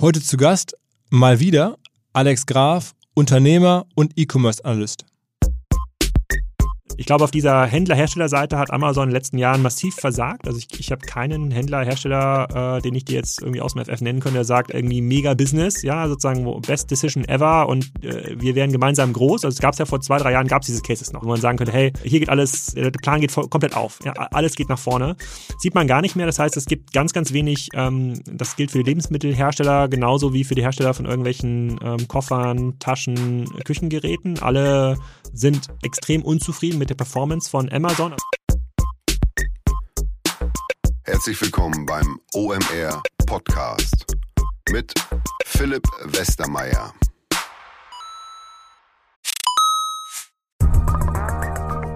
[0.00, 0.78] Heute zu Gast
[1.10, 1.76] mal wieder
[2.14, 5.04] Alex Graf, Unternehmer und E-Commerce-Analyst.
[7.00, 10.46] Ich glaube, auf dieser Händler-Hersteller-Seite hat Amazon in den letzten Jahren massiv versagt.
[10.46, 14.02] Also ich, ich habe keinen Händler-Hersteller, äh, den ich dir jetzt irgendwie aus dem FF
[14.02, 18.54] nennen könnte, der sagt irgendwie mega Business, ja, sozusagen Best Decision ever und äh, wir
[18.54, 19.46] werden gemeinsam groß.
[19.46, 21.28] Also es gab es ja vor zwei, drei Jahren, gab es diese Cases noch, wo
[21.28, 24.68] man sagen könnte, hey, hier geht alles, der Plan geht komplett auf, ja, alles geht
[24.68, 25.16] nach vorne.
[25.56, 26.26] Sieht man gar nicht mehr.
[26.26, 30.44] Das heißt, es gibt ganz, ganz wenig, ähm, das gilt für die Lebensmittelhersteller genauso wie
[30.44, 34.38] für die Hersteller von irgendwelchen ähm, Koffern, Taschen, Küchengeräten.
[34.40, 34.98] Alle
[35.32, 38.14] sind extrem unzufrieden mit der Performance von Amazon.
[41.04, 44.06] Herzlich willkommen beim OMR Podcast
[44.70, 44.92] mit
[45.46, 46.92] Philipp Westermeier.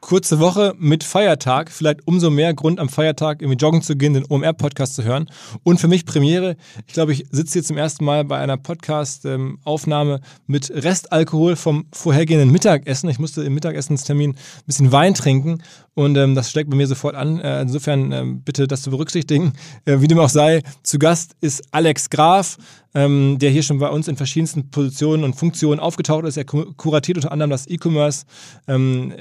[0.00, 4.24] kurze Woche mit Feiertag, vielleicht umso mehr Grund am Feiertag irgendwie joggen zu gehen, den
[4.28, 5.28] OMR-Podcast zu hören.
[5.64, 10.20] Und für mich Premiere, ich glaube, ich sitze hier zum ersten Mal bei einer Podcast-Aufnahme
[10.46, 13.08] mit Restalkohol vom vorhergehenden Mittagessen.
[13.10, 15.62] Ich musste im Mittagessenstermin ein bisschen Wein trinken
[15.94, 17.40] und ähm, das steckt bei mir sofort an.
[17.40, 19.52] Äh, insofern äh, bitte das zu berücksichtigen.
[19.84, 22.56] Äh, wie dem auch sei, zu Gast ist Alex Graf,
[22.94, 26.36] ähm, der hier schon bei uns in verschiedensten Positionen und Funktionen aufgetaucht ist.
[26.36, 28.26] Er kuratiert unter anderem das E-Commerce.
[28.68, 29.12] Ähm,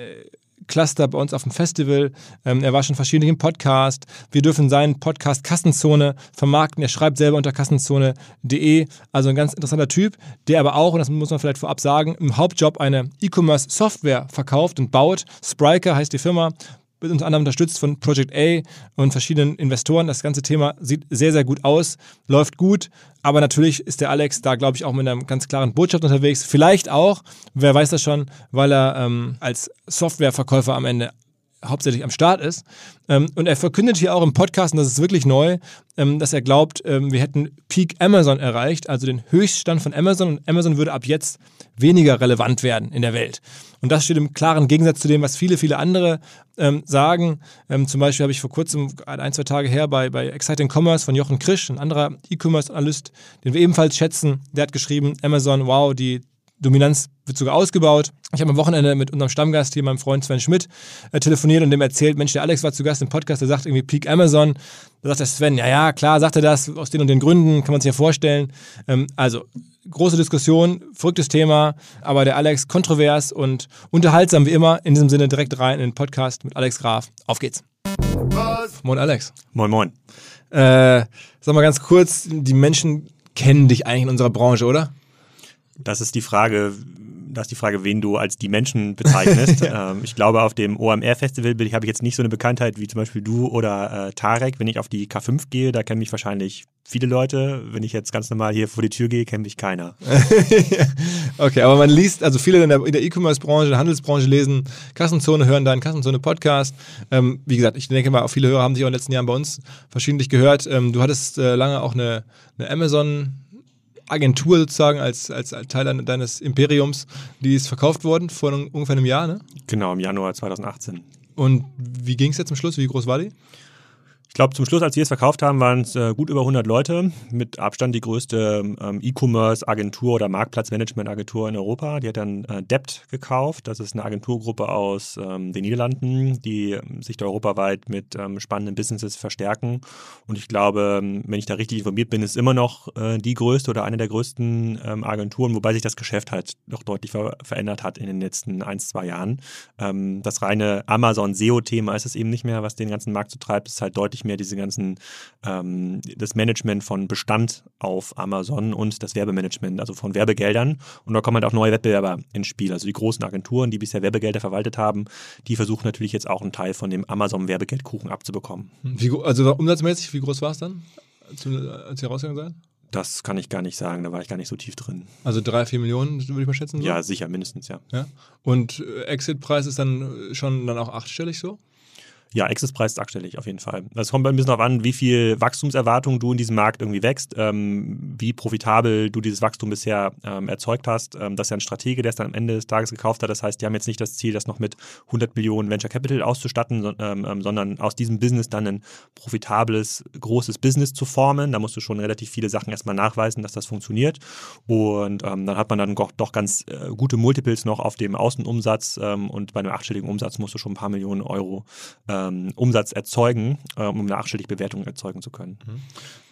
[0.67, 2.11] Cluster bei uns auf dem Festival.
[2.45, 4.05] Ähm, er war schon verschiedentlich im Podcast.
[4.31, 6.83] Wir dürfen seinen Podcast Kassenzone vermarkten.
[6.83, 8.87] Er schreibt selber unter kassenzone.de.
[9.11, 10.17] Also ein ganz interessanter Typ,
[10.47, 14.79] der aber auch, und das muss man vielleicht vorab sagen, im Hauptjob eine E-Commerce-Software verkauft
[14.79, 15.25] und baut.
[15.43, 16.51] Spriker heißt die Firma
[16.99, 18.61] wird unter anderem unterstützt von Project A
[18.95, 20.07] und verschiedenen Investoren.
[20.07, 21.97] Das ganze Thema sieht sehr, sehr gut aus,
[22.27, 22.89] läuft gut.
[23.21, 26.43] Aber natürlich ist der Alex da, glaube ich, auch mit einer ganz klaren Botschaft unterwegs.
[26.43, 31.11] Vielleicht auch, wer weiß das schon, weil er ähm, als Softwareverkäufer am Ende
[31.65, 32.63] hauptsächlich am Start ist.
[33.09, 35.57] Ähm, und er verkündet hier auch im Podcast, und das ist wirklich neu,
[35.97, 40.29] ähm, dass er glaubt, ähm, wir hätten Peak Amazon erreicht, also den Höchststand von Amazon.
[40.29, 41.39] Und Amazon würde ab jetzt
[41.75, 43.41] weniger relevant werden in der Welt.
[43.81, 46.19] Und das steht im klaren Gegensatz zu dem, was viele, viele andere
[46.85, 47.41] sagen.
[47.85, 51.13] Zum Beispiel habe ich vor kurzem, ein, zwei Tage her, bei, bei Exciting Commerce von
[51.13, 53.11] Jochen Krisch, ein anderer E-Commerce-Analyst,
[53.45, 56.21] den wir ebenfalls schätzen, der hat geschrieben, Amazon, wow, die
[56.59, 58.11] Dominanz wird sogar ausgebaut.
[58.33, 60.67] Ich habe am Wochenende mit unserem Stammgast hier, meinem Freund Sven Schmidt,
[61.11, 63.65] äh, telefoniert und dem erzählt, Mensch, der Alex war zu Gast im Podcast, der sagt
[63.65, 64.55] irgendwie Peak Amazon.
[65.01, 67.63] Da sagt der Sven, ja, ja, klar, sagt er das, aus den und den Gründen,
[67.63, 68.51] kann man sich ja vorstellen.
[68.87, 69.45] Ähm, also,
[69.89, 74.83] große Diskussion, verrücktes Thema, aber der Alex kontrovers und unterhaltsam wie immer.
[74.83, 77.09] In diesem Sinne direkt rein in den Podcast mit Alex Graf.
[77.27, 77.63] Auf geht's.
[78.83, 79.33] Moin Alex.
[79.53, 79.93] Moin, moin.
[80.49, 81.05] Äh,
[81.39, 84.91] sag mal ganz kurz, die Menschen kennen dich eigentlich in unserer Branche, oder?
[85.77, 86.73] Das ist die Frage,
[87.29, 89.61] das ist die Frage, wen du als die Menschen bezeichnest.
[89.61, 89.91] ja.
[89.91, 92.99] ähm, ich glaube, auf dem OMR-Festival habe ich jetzt nicht so eine Bekanntheit wie zum
[92.99, 94.59] Beispiel du oder äh, Tarek.
[94.59, 97.61] Wenn ich auf die K5 gehe, da kennen mich wahrscheinlich viele Leute.
[97.71, 99.95] Wenn ich jetzt ganz normal hier vor die Tür gehe, kennt mich keiner.
[101.37, 104.63] okay, aber man liest, also viele in der E-Commerce-Branche, der Handelsbranche lesen
[104.93, 106.73] Kassenzone, hören deinen Kassenzone-Podcast.
[107.11, 109.11] Ähm, wie gesagt, ich denke mal, auch viele Hörer haben sich auch in den letzten
[109.11, 109.59] Jahren bei uns
[109.89, 110.65] verschiedentlich gehört.
[110.67, 112.23] Ähm, du hattest äh, lange auch eine,
[112.57, 113.33] eine Amazon-
[114.07, 117.07] Agentur sozusagen als, als Teil deines Imperiums,
[117.39, 119.39] die ist verkauft worden vor ungefähr einem Jahr, ne?
[119.67, 121.01] Genau, im Januar 2018.
[121.35, 122.77] Und wie ging es jetzt zum Schluss?
[122.77, 123.29] Wie groß war die?
[124.27, 126.67] Ich glaube, zum Schluss, als wir es verkauft haben, waren es äh, gut über 100
[126.67, 127.11] Leute.
[127.31, 131.99] Mit Abstand die größte ähm, E-Commerce-Agentur oder Marktplatzmanagement-Agentur in Europa.
[131.99, 133.67] Die hat dann äh, Debt gekauft.
[133.67, 138.39] Das ist eine Agenturgruppe aus ähm, den Niederlanden, die ähm, sich da europaweit mit ähm,
[138.39, 139.81] spannenden Businesses verstärken.
[140.27, 143.33] Und ich glaube, ähm, wenn ich da richtig informiert bin, ist immer noch äh, die
[143.33, 147.37] größte oder eine der größten ähm, Agenturen, wobei sich das Geschäft halt noch deutlich ver
[147.43, 149.41] verändert hat in den letzten ein, zwei Jahren.
[149.77, 153.67] das reine Amazon-SEO-Thema ist es eben nicht mehr, was den ganzen Markt so treibt.
[153.67, 154.99] Ist halt deutlich mehr diese ganzen,
[155.45, 160.79] ähm, das Management von Bestand auf Amazon und das Werbemanagement, also von Werbegeldern.
[161.05, 162.73] Und da kommen halt auch neue Wettbewerber ins Spiel.
[162.73, 165.05] Also die großen Agenturen, die bisher Werbegelder verwaltet haben,
[165.47, 168.71] die versuchen natürlich jetzt auch einen Teil von dem Amazon-Werbegeldkuchen abzubekommen.
[168.83, 170.83] Wie, also umsatzmäßig, wie groß war es dann,
[171.29, 172.55] als ihr rausgegangen seid?
[172.91, 175.07] Das kann ich gar nicht sagen, da war ich gar nicht so tief drin.
[175.25, 176.79] Also drei, vier Millionen, würde ich mal schätzen?
[176.79, 176.87] So?
[176.87, 177.81] Ja, sicher, mindestens, ja.
[177.91, 178.07] ja?
[178.43, 181.59] Und äh, Exit-Preis ist dann schon dann auch achtstellig so?
[182.33, 183.83] Ja, Exit-Preis ist achtstellig auf jeden Fall.
[183.95, 187.35] Es kommt ein bisschen darauf an, wie viel Wachstumserwartung du in diesem Markt irgendwie wächst,
[187.37, 191.15] ähm, wie profitabel du dieses Wachstum bisher ähm, erzeugt hast.
[191.15, 193.29] Ähm, das ist ja ein Stratege, der es dann am Ende des Tages gekauft hat.
[193.29, 194.75] Das heißt, die haben jetzt nicht das Ziel, das noch mit
[195.07, 198.83] 100 Millionen Venture Capital auszustatten, so, ähm, ähm, sondern aus diesem Business dann ein
[199.15, 201.51] profitables, großes Business zu formen.
[201.51, 204.19] Da musst du schon relativ viele Sachen erstmal nachweisen, dass das funktioniert.
[204.65, 208.15] Und ähm, dann hat man dann doch, doch ganz äh, gute Multiples noch auf dem
[208.15, 211.65] Außenumsatz und bei einem achtstelligen Umsatz musst du schon ein paar Millionen Euro
[212.07, 215.57] äh, ähm, Umsatz erzeugen, äh, um eine achtstellige Bewertung erzeugen zu können.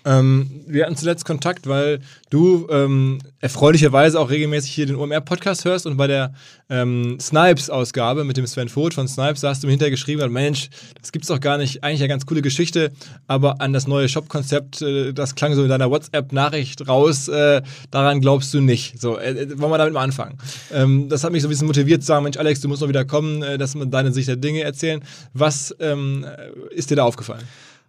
[0.06, 2.00] Ähm, wir hatten zuletzt Kontakt, weil
[2.30, 6.34] du ähm, erfreulicherweise auch regelmäßig hier den OMR-Podcast hörst und bei der
[6.70, 10.70] ähm, Snipes-Ausgabe mit dem Sven Vogt von Snipes hast du mir hinterher geschrieben, Mensch,
[11.02, 12.92] das gibt's doch gar nicht, eigentlich eine ganz coole Geschichte,
[13.28, 18.22] aber an das neue Shop-Konzept, äh, das klang so in deiner WhatsApp-Nachricht raus, äh, daran
[18.22, 19.02] glaubst du nicht.
[19.02, 20.38] So, äh, äh, wollen wir damit mal anfangen.
[20.72, 22.90] Ähm, das hat mich so ein bisschen motiviert zu sagen, Mensch, Alex, du musst noch
[22.90, 25.02] wieder kommen, äh, dass wir deine Sicht der Dinge erzählen.
[25.34, 26.26] Was ähm,
[26.70, 27.44] ist dir da aufgefallen?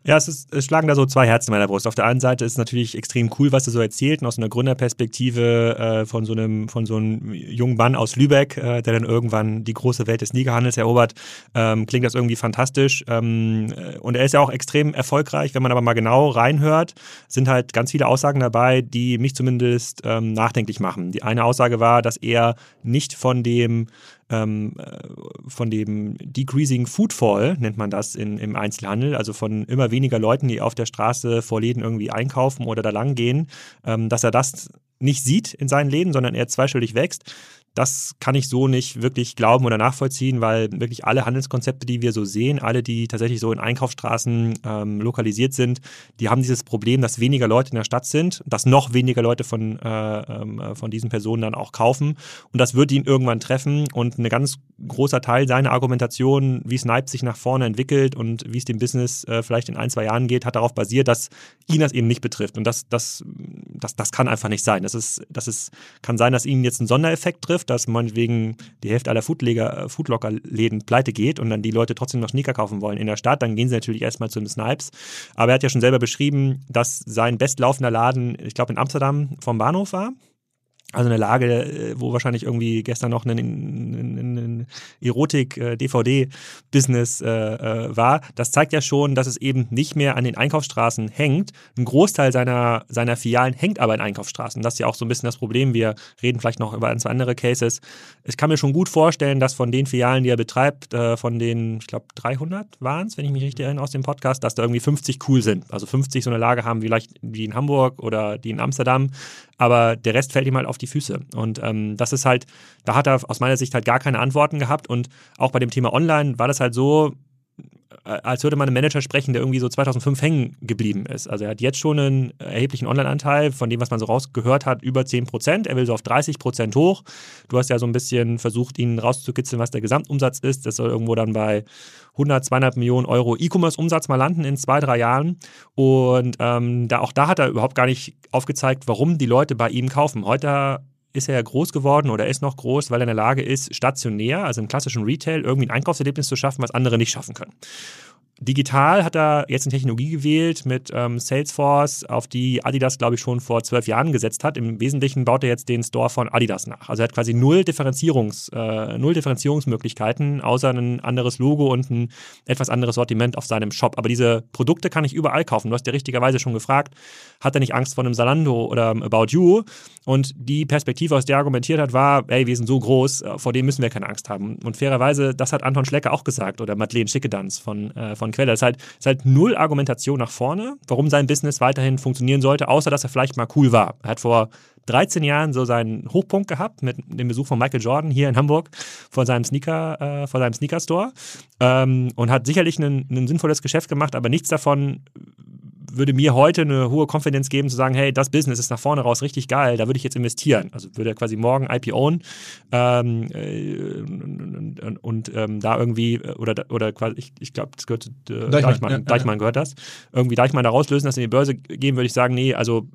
[0.06, 1.84] Ja, es, ist, es schlagen da so zwei Herzen in meiner Brust.
[1.88, 4.38] Auf der einen Seite ist es natürlich extrem cool, was er so erzählt, und aus
[4.38, 8.92] einer Gründerperspektive äh, von so einem von so einem jungen Mann aus Lübeck, äh, der
[8.92, 11.14] dann irgendwann die große Welt des Sneakerhandels erobert,
[11.56, 13.04] ähm, klingt das irgendwie fantastisch.
[13.08, 15.56] Ähm, äh, und er ist ja auch extrem erfolgreich.
[15.56, 16.94] Wenn man aber mal genau reinhört,
[17.26, 21.10] sind halt ganz viele Aussagen dabei, die mich zumindest ähm, nachdenklich machen.
[21.10, 22.54] Die eine Aussage war, dass er
[22.84, 23.88] nicht von dem
[24.30, 24.98] ähm, äh,
[25.46, 30.48] von dem Decreasing Foodfall, nennt man das in, im Einzelhandel, also von immer weniger Leuten,
[30.48, 33.48] die auf der Straße vor Läden irgendwie einkaufen oder da lang gehen,
[33.84, 34.68] ähm, dass er das
[34.98, 37.34] nicht sieht in seinen Läden, sondern er zweistellig wächst.
[37.76, 42.12] Das kann ich so nicht wirklich glauben oder nachvollziehen, weil wirklich alle Handelskonzepte, die wir
[42.12, 45.82] so sehen, alle, die tatsächlich so in Einkaufsstraßen ähm, lokalisiert sind,
[46.18, 49.44] die haben dieses Problem, dass weniger Leute in der Stadt sind, dass noch weniger Leute
[49.44, 52.16] von, äh, äh, von diesen Personen dann auch kaufen.
[52.50, 53.84] Und das wird ihn irgendwann treffen.
[53.92, 54.56] Und ein ganz
[54.88, 59.24] großer Teil seiner Argumentation, wie Snipe sich nach vorne entwickelt und wie es dem Business
[59.24, 61.28] äh, vielleicht in ein, zwei Jahren geht, hat darauf basiert, dass
[61.66, 62.56] ihn das eben nicht betrifft.
[62.56, 64.82] Und das, das, das, das kann einfach nicht sein.
[64.82, 68.90] Das, ist, das ist, kann sein, dass ihn jetzt ein Sondereffekt trifft dass meinetwegen die
[68.90, 72.98] Hälfte aller äh, Foodlocker-Läden pleite geht und dann die Leute trotzdem noch Sneaker kaufen wollen
[72.98, 74.90] in der Stadt, dann gehen sie natürlich erstmal zu den Snipes.
[75.34, 79.36] Aber er hat ja schon selber beschrieben, dass sein bestlaufender Laden, ich glaube in Amsterdam,
[79.40, 80.12] vom Bahnhof war.
[80.92, 84.66] Also eine Lage, äh, wo wahrscheinlich irgendwie gestern noch ein, ein, ein
[85.00, 88.20] Erotik-DVD-Business äh, äh, äh, war.
[88.36, 91.50] Das zeigt ja schon, dass es eben nicht mehr an den Einkaufsstraßen hängt.
[91.76, 94.62] Ein Großteil seiner, seiner Filialen hängt aber in Einkaufsstraßen.
[94.62, 95.74] Das ist ja auch so ein bisschen das Problem.
[95.74, 97.80] Wir reden vielleicht noch über ein, zwei andere Cases.
[98.22, 101.40] Ich kann mir schon gut vorstellen, dass von den Filialen, die er betreibt, äh, von
[101.40, 104.54] den, ich glaube, 300 waren es, wenn ich mich richtig erinnere aus dem Podcast, dass
[104.54, 105.64] da irgendwie 50 cool sind.
[105.72, 109.10] Also 50 so eine Lage haben, vielleicht wie in Hamburg oder die in Amsterdam
[109.58, 111.20] aber der Rest fällt ihm halt auf die Füße.
[111.34, 112.46] Und ähm, das ist halt,
[112.84, 114.88] da hat er aus meiner Sicht halt gar keine Antworten gehabt.
[114.88, 115.08] Und
[115.38, 117.14] auch bei dem Thema Online war das halt so,
[118.06, 121.28] als würde man einen Manager sprechen, der irgendwie so 2005 hängen geblieben ist.
[121.28, 124.82] Also er hat jetzt schon einen erheblichen Online-Anteil von dem, was man so rausgehört hat,
[124.82, 125.66] über 10 Prozent.
[125.66, 127.02] Er will so auf 30 Prozent hoch.
[127.48, 130.66] Du hast ja so ein bisschen versucht, ihn rauszukitzeln, was der Gesamtumsatz ist.
[130.66, 131.64] Das soll irgendwo dann bei
[132.12, 135.38] 100, 200 Millionen Euro E-Commerce-Umsatz mal landen in zwei, drei Jahren.
[135.74, 139.68] Und ähm, da, auch da hat er überhaupt gar nicht aufgezeigt, warum die Leute bei
[139.68, 140.24] ihm kaufen.
[140.24, 140.80] Heute
[141.16, 143.74] ist er ja groß geworden oder ist noch groß, weil er in der Lage ist,
[143.74, 147.52] stationär, also im klassischen Retail, irgendwie ein Einkaufserlebnis zu schaffen, was andere nicht schaffen können.
[148.38, 153.20] Digital hat er jetzt eine Technologie gewählt mit ähm, Salesforce, auf die Adidas, glaube ich,
[153.20, 154.58] schon vor zwölf Jahren gesetzt hat.
[154.58, 156.90] Im Wesentlichen baut er jetzt den Store von Adidas nach.
[156.90, 162.10] Also er hat quasi null, Differenzierungs, äh, null Differenzierungsmöglichkeiten, außer ein anderes Logo und ein
[162.44, 163.96] etwas anderes Sortiment auf seinem Shop.
[163.96, 165.70] Aber diese Produkte kann ich überall kaufen.
[165.70, 166.94] Du hast ja richtigerweise schon gefragt,
[167.40, 169.62] hat er nicht Angst vor einem Salando oder About You?
[170.04, 173.38] Und die Perspektive, aus der er argumentiert hat, war, ey, wir sind so groß, äh,
[173.38, 174.56] vor dem müssen wir keine Angst haben.
[174.62, 178.52] Und fairerweise, das hat Anton Schlecker auch gesagt oder Madeleine Schickedanz von, äh, von Quelle.
[178.52, 182.68] Es ist, halt, ist halt null Argumentation nach vorne, warum sein Business weiterhin funktionieren sollte,
[182.68, 183.94] außer dass er vielleicht mal cool war.
[184.02, 184.48] Er hat vor
[184.86, 188.70] 13 Jahren so seinen Hochpunkt gehabt mit dem Besuch von Michael Jordan hier in Hamburg
[189.10, 191.12] vor seinem Sneaker, äh, vor seinem Sneaker Store
[191.60, 195.00] ähm, und hat sicherlich ein sinnvolles Geschäft gemacht, aber nichts davon
[195.96, 199.02] würde mir heute eine hohe Konfidenz geben, zu sagen, hey, das Business ist nach vorne
[199.02, 200.70] raus richtig geil, da würde ich jetzt investieren.
[200.72, 202.22] Also würde er quasi morgen IPOen
[202.72, 208.10] ähm, äh, und, und ähm, da irgendwie, oder, oder quasi, ich, ich glaube, das gehört
[208.30, 209.74] äh, Deichmann, Deichmann, ja, Deichmann gehört das,
[210.12, 212.86] irgendwie Deichmann da rauslösen, das in die Börse gehen, würde ich sagen, nee, also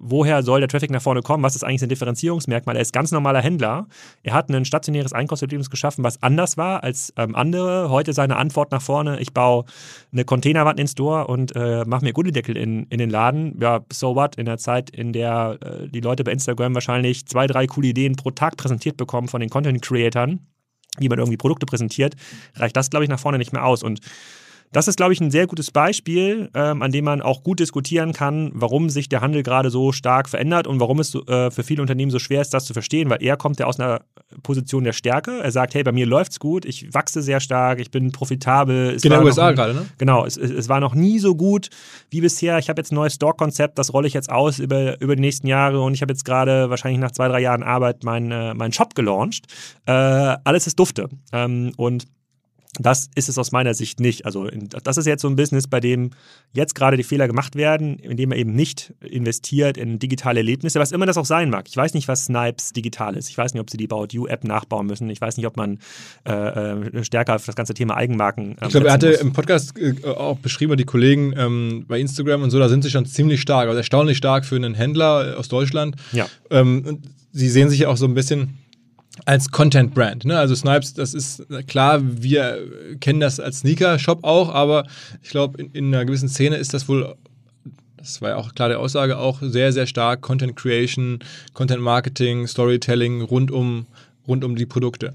[0.00, 1.42] woher soll der Traffic nach vorne kommen?
[1.42, 2.76] Was ist eigentlich sein Differenzierungsmerkmal?
[2.76, 3.86] Er ist ganz normaler Händler.
[4.22, 7.90] Er hat ein stationäres Einkaufserlebnis geschaffen, was anders war als ähm, andere.
[7.90, 9.64] Heute seine Antwort nach vorne, ich baue
[10.12, 13.58] eine Containerwand ins Store und äh, mache mir Gullideckel in, in den Laden.
[13.60, 14.36] Ja, so what?
[14.36, 18.16] In der Zeit, in der äh, die Leute bei Instagram wahrscheinlich zwei, drei coole Ideen
[18.16, 20.40] pro Tag präsentiert bekommen von den Content-Creatern,
[20.98, 22.14] wie man irgendwie Produkte präsentiert,
[22.54, 23.82] reicht das, glaube ich, nach vorne nicht mehr aus.
[23.82, 24.00] Und
[24.72, 28.12] das ist, glaube ich, ein sehr gutes Beispiel, ähm, an dem man auch gut diskutieren
[28.12, 31.82] kann, warum sich der Handel gerade so stark verändert und warum es äh, für viele
[31.82, 34.02] Unternehmen so schwer ist, das zu verstehen, weil er kommt ja aus einer
[34.44, 35.40] Position der Stärke.
[35.42, 38.90] Er sagt, hey, bei mir läuft's gut, ich wachse sehr stark, ich bin profitabel.
[38.94, 39.86] Es in den USA gerade, ne?
[39.98, 41.68] Genau, es, es, war noch nie so gut
[42.10, 42.58] wie bisher.
[42.58, 45.48] Ich habe jetzt ein neues Store-Konzept, das rolle ich jetzt aus über, über die nächsten
[45.48, 48.72] Jahre und ich habe jetzt gerade wahrscheinlich nach zwei, drei Jahren Arbeit meinen äh, mein
[48.72, 49.46] Shop gelauncht.
[49.86, 51.08] Äh, alles ist dufte.
[51.32, 52.06] Ähm, und
[52.78, 54.26] das ist es aus meiner Sicht nicht.
[54.26, 54.48] Also
[54.84, 56.10] das ist jetzt so ein Business, bei dem
[56.52, 60.92] jetzt gerade die Fehler gemacht werden, indem er eben nicht investiert in digitale Erlebnisse, was
[60.92, 61.66] immer das auch sein mag.
[61.68, 63.28] Ich weiß nicht, was Snipes digital ist.
[63.28, 65.10] Ich weiß nicht, ob sie die About You App nachbauen müssen.
[65.10, 65.78] Ich weiß nicht, ob man
[66.26, 68.50] äh, äh stärker auf das ganze Thema Eigenmarken.
[68.50, 69.20] Ähm, ich glaube, er hatte muss.
[69.20, 72.90] im Podcast äh, auch beschrieben, die Kollegen ähm, bei Instagram und so, da sind sie
[72.90, 75.96] schon ziemlich stark, also erstaunlich stark für einen Händler aus Deutschland.
[76.12, 76.28] Ja.
[76.50, 77.00] Ähm,
[77.32, 78.59] sie sehen sich ja auch so ein bisschen
[79.24, 80.24] als Content Brand.
[80.24, 80.38] Ne?
[80.38, 84.86] Also Snipes, das ist klar, wir kennen das als Sneaker-Shop auch, aber
[85.22, 87.14] ich glaube, in, in, einer gewissen Szene ist das wohl,
[87.96, 91.18] das war ja auch klar der Aussage, auch sehr, sehr stark Content Creation,
[91.52, 93.86] Content Marketing, Storytelling rund um,
[94.26, 95.14] rund um die Produkte.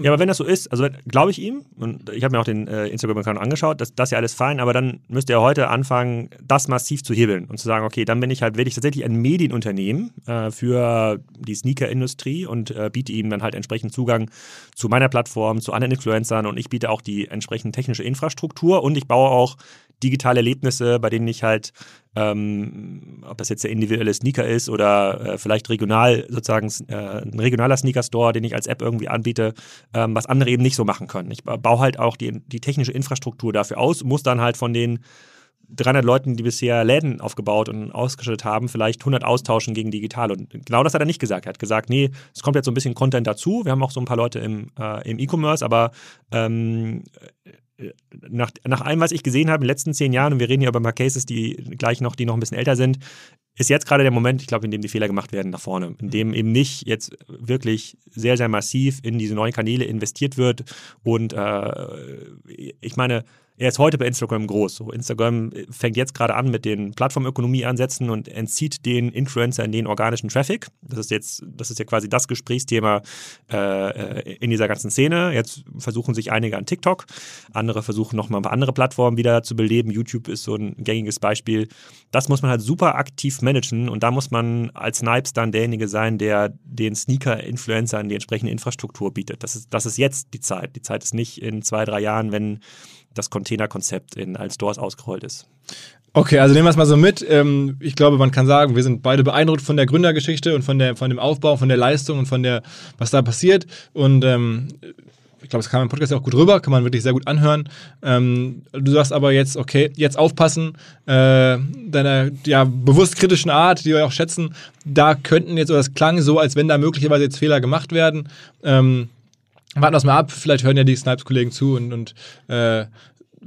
[0.00, 2.44] Ja, aber wenn das so ist, also glaube ich ihm, und ich habe mir auch
[2.44, 6.30] den äh, Instagram-Account angeschaut, das, das ja alles fein, aber dann müsst ihr heute anfangen,
[6.42, 9.04] das massiv zu hebeln und zu sagen, okay, dann bin ich halt, werde ich tatsächlich
[9.04, 14.30] ein Medienunternehmen äh, für die Sneaker-Industrie und äh, biete ihm dann halt entsprechend Zugang
[14.74, 18.96] zu meiner Plattform, zu anderen Influencern und ich biete auch die entsprechende technische Infrastruktur und
[18.96, 19.56] ich baue auch
[20.04, 21.72] digitale Erlebnisse, bei denen ich halt,
[22.14, 27.40] ähm, ob das jetzt der individuelle Sneaker ist oder äh, vielleicht regional sozusagen äh, ein
[27.40, 29.54] regionaler Sneaker-Store, den ich als App irgendwie anbiete,
[29.94, 31.30] ähm, was andere eben nicht so machen können.
[31.30, 35.00] Ich baue halt auch die, die technische Infrastruktur dafür aus, muss dann halt von den
[35.70, 40.30] 300 Leuten, die bisher Läden aufgebaut und ausgestattet haben, vielleicht 100 austauschen gegen digital.
[40.30, 41.46] Und genau das hat er nicht gesagt.
[41.46, 43.64] Er hat gesagt, nee, es kommt jetzt so ein bisschen Content dazu.
[43.64, 45.90] Wir haben auch so ein paar Leute im, äh, im E-Commerce, aber
[46.30, 47.04] ähm,
[48.28, 50.60] nach, nach allem, was ich gesehen habe in den letzten zehn Jahren, und wir reden
[50.60, 52.98] hier über ein paar Cases, die gleich noch, die noch ein bisschen älter sind,
[53.56, 55.94] ist jetzt gerade der Moment, ich glaube, in dem die Fehler gemacht werden nach vorne,
[56.00, 60.64] in dem eben nicht jetzt wirklich sehr, sehr massiv in diese neuen Kanäle investiert wird.
[61.02, 63.24] Und äh, ich meine,
[63.56, 64.74] er ist heute bei Instagram groß.
[64.74, 70.28] So, Instagram fängt jetzt gerade an mit den Plattformökonomie-Ansätzen und entzieht den Influencern den organischen
[70.28, 70.66] Traffic.
[70.82, 73.02] Das ist jetzt, das ist ja quasi das Gesprächsthema
[73.52, 75.32] äh, in dieser ganzen Szene.
[75.32, 77.06] Jetzt versuchen sich einige an TikTok,
[77.52, 79.90] andere versuchen nochmal andere Plattformen wieder zu beleben.
[79.90, 81.68] YouTube ist so ein gängiges Beispiel.
[82.10, 85.86] Das muss man halt super aktiv managen und da muss man als Snipes dann derjenige
[85.86, 89.44] sein, der den Sneaker-Influencern die entsprechende Infrastruktur bietet.
[89.44, 90.74] Das ist, das ist jetzt die Zeit.
[90.74, 92.58] Die Zeit ist nicht in zwei, drei Jahren, wenn
[93.14, 95.46] das Containerkonzept in allen Stores ausgerollt ist.
[96.16, 97.26] Okay, also nehmen wir es mal so mit.
[97.28, 100.78] Ähm, ich glaube, man kann sagen, wir sind beide beeindruckt von der Gründergeschichte und von,
[100.78, 102.62] der, von dem Aufbau, von der Leistung und von der,
[102.98, 103.66] was da passiert.
[103.94, 104.68] Und ähm,
[105.42, 107.68] ich glaube, es kam im Podcast auch gut rüber, kann man wirklich sehr gut anhören.
[108.02, 110.74] Ähm, du sagst aber jetzt, okay, jetzt aufpassen,
[111.06, 114.54] äh, deiner ja, bewusst kritischen Art, die wir auch schätzen,
[114.84, 118.28] da könnten jetzt, oder es klang so, als wenn da möglicherweise jetzt Fehler gemacht werden.
[119.82, 122.14] Warten wir mal ab, vielleicht hören ja die Snipes-Kollegen zu und, und
[122.48, 122.86] äh,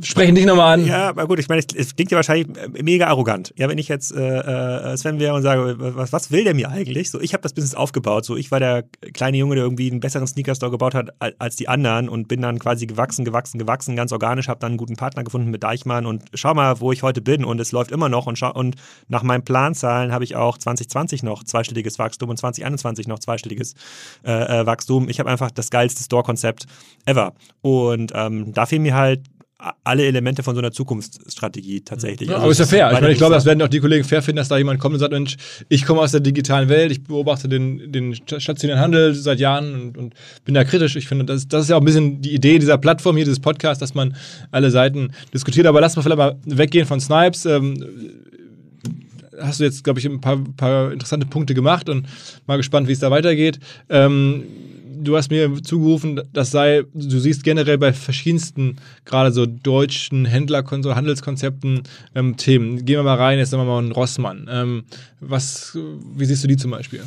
[0.01, 0.85] sprechen dich nochmal an.
[0.85, 3.53] Ja, aber gut, ich meine, es klingt ja wahrscheinlich äh, mega arrogant.
[3.57, 6.69] Ja, wenn ich jetzt äh, äh, Sven wäre und sage, was, was will der mir
[6.69, 7.11] eigentlich?
[7.11, 8.25] So, ich habe das Business aufgebaut.
[8.25, 11.67] So, ich war der kleine Junge, der irgendwie einen besseren Sneaker-Store gebaut hat als die
[11.67, 15.23] anderen und bin dann quasi gewachsen, gewachsen, gewachsen, ganz organisch, habe dann einen guten Partner
[15.23, 18.27] gefunden mit Deichmann und schau mal, wo ich heute bin und es läuft immer noch
[18.27, 18.75] und, und
[19.07, 23.75] nach meinen Planzahlen habe ich auch 2020 noch zweistelliges Wachstum und 2021 noch zweistelliges
[24.25, 25.09] äh, äh, Wachstum.
[25.09, 26.65] Ich habe einfach das geilste Store-Konzept
[27.05, 27.33] ever.
[27.61, 29.21] Und ähm, da fehlen mir halt
[29.83, 32.29] alle Elemente von so einer Zukunftsstrategie tatsächlich.
[32.29, 32.91] Ja, Also aber ist ja fair.
[32.91, 34.93] Ich, meine, ich glaube, das werden auch die Kollegen fair finden, dass da jemand kommt
[34.93, 35.35] und sagt, Mensch,
[35.67, 39.97] ich komme aus der digitalen Welt, ich beobachte den, den stationären Handel seit Jahren und,
[39.97, 40.13] und
[40.45, 40.95] bin da kritisch.
[40.95, 43.39] Ich finde, das, das ist ja auch ein bisschen die Idee dieser Plattform hier, dieses
[43.39, 44.15] Podcast, dass man
[44.51, 45.65] alle Seiten diskutiert.
[45.65, 47.45] Aber lass mal vielleicht mal weggehen von Snipes.
[47.45, 47.83] Ähm,
[49.39, 52.07] hast du jetzt, glaube ich, ein paar, paar interessante Punkte gemacht und
[52.45, 53.59] mal gespannt, wie es da weitergeht.
[53.89, 54.43] Ähm,
[55.03, 60.63] du hast mir zugerufen, das sei, du siehst generell bei verschiedensten, gerade so deutschen Händler,
[60.65, 61.83] Handelskonzepten
[62.15, 62.85] ähm, Themen.
[62.85, 64.47] Gehen wir mal rein, jetzt sagen wir mal einen Rossmann.
[64.51, 64.83] Ähm,
[65.19, 65.77] was,
[66.15, 67.01] wie siehst du die zum Beispiel?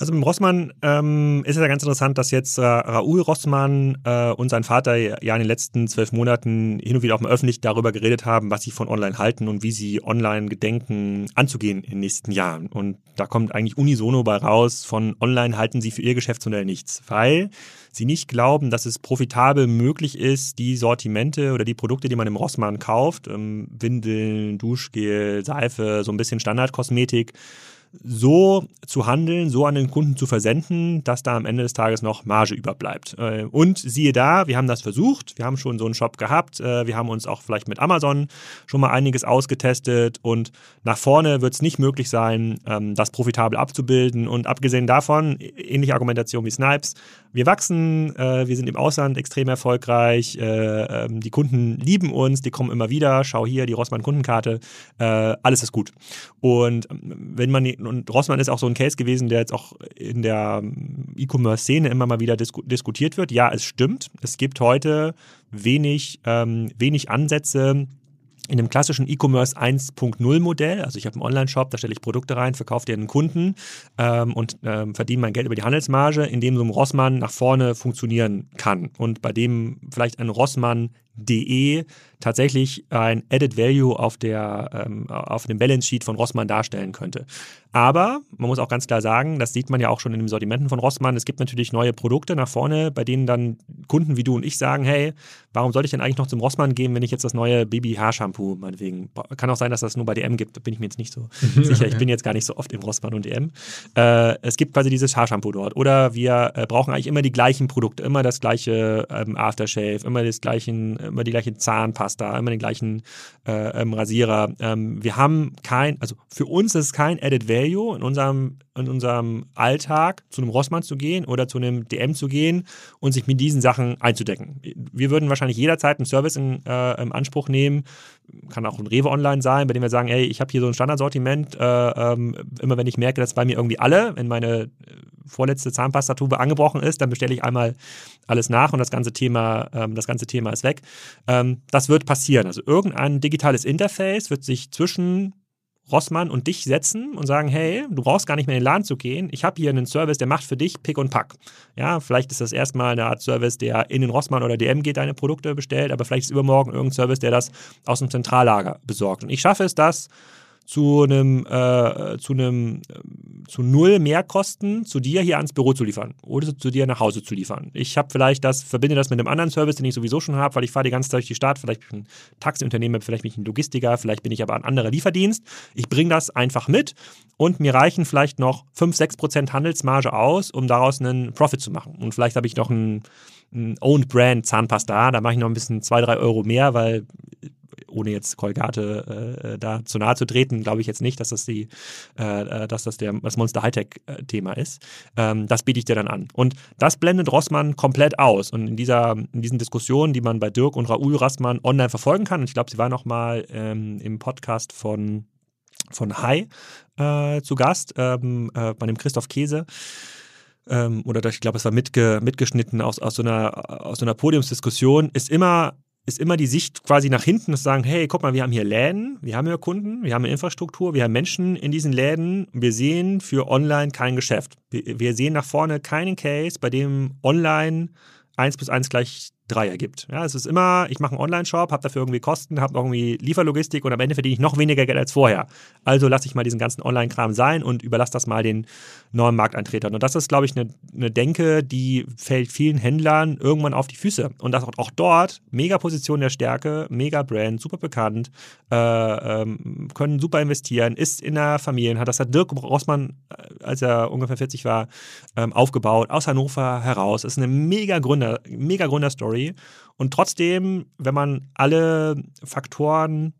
[0.00, 4.30] Also mit Rossmann ähm, ist es ja ganz interessant, dass jetzt äh, Raoul Rossmann äh,
[4.30, 7.60] und sein Vater ja in den letzten zwölf Monaten hin und wieder auch mal öffentlich
[7.60, 11.90] darüber geredet haben, was sie von online halten und wie sie online gedenken anzugehen in
[11.90, 12.68] den nächsten Jahren.
[12.68, 17.02] Und da kommt eigentlich unisono bei raus, von online halten sie für ihr Geschäftsmodell nichts,
[17.08, 17.50] weil
[17.92, 22.26] sie nicht glauben, dass es profitabel möglich ist, die Sortimente oder die Produkte, die man
[22.26, 27.34] im Rossmann kauft, ähm, Windeln, Duschgel, Seife, so ein bisschen Standardkosmetik,
[27.92, 32.02] so zu handeln, so an den Kunden zu versenden, dass da am Ende des Tages
[32.02, 33.16] noch Marge überbleibt.
[33.18, 36.60] Äh, und siehe da, wir haben das versucht, wir haben schon so einen Shop gehabt,
[36.60, 38.28] äh, wir haben uns auch vielleicht mit Amazon
[38.66, 40.18] schon mal einiges ausgetestet.
[40.22, 40.52] Und
[40.84, 44.28] nach vorne wird es nicht möglich sein, ähm, das profitabel abzubilden.
[44.28, 46.94] Und abgesehen davon, ähnliche Argumentation wie Snipes,
[47.32, 52.50] wir wachsen, äh, wir sind im Ausland extrem erfolgreich, ähm, die Kunden lieben uns, die
[52.50, 54.60] kommen immer wieder, schau hier, die Rossmann-Kundenkarte,
[54.98, 55.92] alles ist gut.
[56.40, 59.72] Und ähm, wenn man und Rossmann ist auch so ein Case gewesen, der jetzt auch
[59.94, 63.32] in der ähm, E-Commerce-Szene immer mal wieder disku diskutiert wird.
[63.32, 64.10] Ja, es stimmt.
[64.22, 65.14] Es gibt heute
[65.50, 67.86] wenig, ähm, wenig Ansätze,
[68.50, 72.36] in dem klassischen E-Commerce 1.0 Modell, also ich habe einen Online-Shop, da stelle ich Produkte
[72.36, 73.54] rein, verkaufe die an einen Kunden
[73.96, 77.30] ähm, und ähm, verdiene mein Geld über die Handelsmarge, in dem so ein Rossmann nach
[77.30, 81.84] vorne funktionieren kann und bei dem vielleicht ein Rossmann.de
[82.18, 87.26] tatsächlich ein Added Value auf, der, ähm, auf dem Balance Sheet von Rossmann darstellen könnte.
[87.72, 90.28] Aber man muss auch ganz klar sagen, das sieht man ja auch schon in den
[90.28, 94.24] Sortimenten von Rossmann, es gibt natürlich neue Produkte nach vorne, bei denen dann Kunden wie
[94.24, 95.12] du und ich sagen, hey,
[95.52, 98.56] warum sollte ich denn eigentlich noch zum Rossmann gehen, wenn ich jetzt das neue Baby-Haarshampoo
[98.56, 100.98] meinetwegen, kann auch sein, dass das nur bei DM gibt, da bin ich mir jetzt
[100.98, 101.28] nicht so
[101.62, 103.52] sicher, ich bin jetzt gar nicht so oft im Rossmann und DM.
[103.96, 107.68] Äh, es gibt quasi dieses Haarshampoo dort oder wir äh, brauchen eigentlich immer die gleichen
[107.68, 112.58] Produkte, immer das gleiche ähm, Aftershave, immer, das gleichen, immer die gleiche Zahnpasta, immer den
[112.58, 113.02] gleichen
[113.46, 114.54] äh, ähm, Rasierer.
[114.58, 118.88] Ähm, wir haben kein, also für uns ist es kein Added Value in unserem, in
[118.88, 122.66] unserem Alltag zu einem Rossmann zu gehen oder zu einem DM zu gehen
[122.98, 124.60] und sich mit diesen Sachen einzudecken.
[124.92, 127.84] Wir würden wahrscheinlich jederzeit einen Service in, äh, in Anspruch nehmen,
[128.48, 130.66] kann auch ein Rewe Online sein, bei dem wir sagen, ey, ich habe hier so
[130.66, 134.62] ein Standardsortiment, äh, ähm, immer wenn ich merke, dass bei mir irgendwie alle, wenn meine
[134.62, 134.68] äh,
[135.26, 137.74] vorletzte Zahnpastatube angebrochen ist, dann bestelle ich einmal
[138.26, 140.82] alles nach und das ganze Thema, ähm, das ganze Thema ist weg.
[141.26, 142.46] Ähm, das wird passieren.
[142.46, 145.34] Also irgendein digitales Interface wird sich zwischen
[145.92, 148.84] Rossmann und dich setzen und sagen, hey, du brauchst gar nicht mehr in den Laden
[148.84, 149.28] zu gehen.
[149.32, 151.34] Ich habe hier einen Service, der macht für dich Pick und Pack.
[151.76, 154.96] Ja, vielleicht ist das erstmal eine Art Service, der in den Rossmann oder DM geht,
[154.96, 157.50] deine Produkte bestellt, aber vielleicht ist übermorgen irgendein Service, der das
[157.86, 159.22] aus dem Zentrallager besorgt.
[159.22, 160.08] Und ich schaffe es, das
[160.64, 165.82] zu einem, äh, zu einem, äh, zu null Mehrkosten zu dir hier ans Büro zu
[165.82, 167.70] liefern oder zu dir nach Hause zu liefern.
[167.74, 170.54] Ich habe vielleicht das, verbinde das mit einem anderen Service, den ich sowieso schon habe,
[170.54, 173.22] weil ich fahre die ganze Zeit durch die Stadt, vielleicht bin ich ein Taxiunternehmer, vielleicht
[173.22, 175.42] bin ich ein Logistiker, vielleicht bin ich aber ein anderer Lieferdienst.
[175.74, 176.94] Ich bringe das einfach mit
[177.36, 181.72] und mir reichen vielleicht noch 5, 6 Prozent Handelsmarge aus, um daraus einen Profit zu
[181.72, 181.96] machen.
[181.96, 183.02] Und vielleicht habe ich noch ein,
[183.52, 187.06] ein Owned Brand Zahnpasta, da mache ich noch ein bisschen 2, 3 Euro mehr, weil
[187.90, 191.44] ohne jetzt Colgate äh, da zu nahe zu treten, glaube ich jetzt nicht, dass das
[191.44, 191.68] die,
[192.16, 194.82] äh, dass das der, das Monster Hightech-Thema ist.
[195.16, 196.28] Ähm, das biete ich dir dann an.
[196.32, 198.50] Und das blendet Rossmann komplett aus.
[198.50, 202.24] Und in dieser, in diesen Diskussionen, die man bei Dirk und Raoul Rassmann online verfolgen
[202.24, 205.26] kann, und ich glaube, sie war noch mal ähm, im Podcast von
[205.92, 206.46] von Hai
[206.98, 209.66] äh, zu Gast, ähm, äh, bei dem Christoph Käse
[210.70, 214.14] ähm, oder ich glaube, es war mitge mitgeschnitten aus, aus, so einer, aus so einer
[214.14, 215.74] Podiumsdiskussion, ist immer
[216.06, 218.64] ist immer die Sicht quasi nach hinten, zu sagen, hey, guck mal, wir haben hier
[218.64, 222.48] Läden, wir haben hier Kunden, wir haben eine Infrastruktur, wir haben Menschen in diesen Läden,
[222.52, 224.54] wir sehen für online kein Geschäft.
[224.70, 227.90] Wir, wir sehen nach vorne keinen Case, bei dem online
[228.36, 230.06] 1 plus 1 gleich 3 ergibt.
[230.10, 233.84] Ja, es ist immer, ich mache einen Online-Shop, habe dafür irgendwie Kosten, habe irgendwie Lieferlogistik
[233.84, 235.46] und am Ende verdiene ich noch weniger Geld als vorher.
[235.84, 238.66] Also lasse ich mal diesen ganzen Online-Kram sein und überlasse das mal den
[239.12, 239.94] neuen Markteintretern.
[239.94, 243.96] Und das ist, glaube ich, eine, eine Denke, die fällt vielen Händlern irgendwann auf die
[243.96, 244.30] Füße.
[244.40, 248.30] Und das auch, dort, mega Position der Stärke, mega Brand, super bekannt,
[248.70, 253.64] äh, ähm, können super investieren, ist in der Familie, hat das hat Dirk Rossmann, äh,
[253.64, 254.88] als er ungefähr 40 war,
[255.36, 257.24] ähm, aufgebaut, aus Hannover heraus.
[257.24, 259.54] Ist eine mega Gründer, mega Gründerstory Story.
[259.96, 263.34] Und trotzdem, wenn man alle Faktoren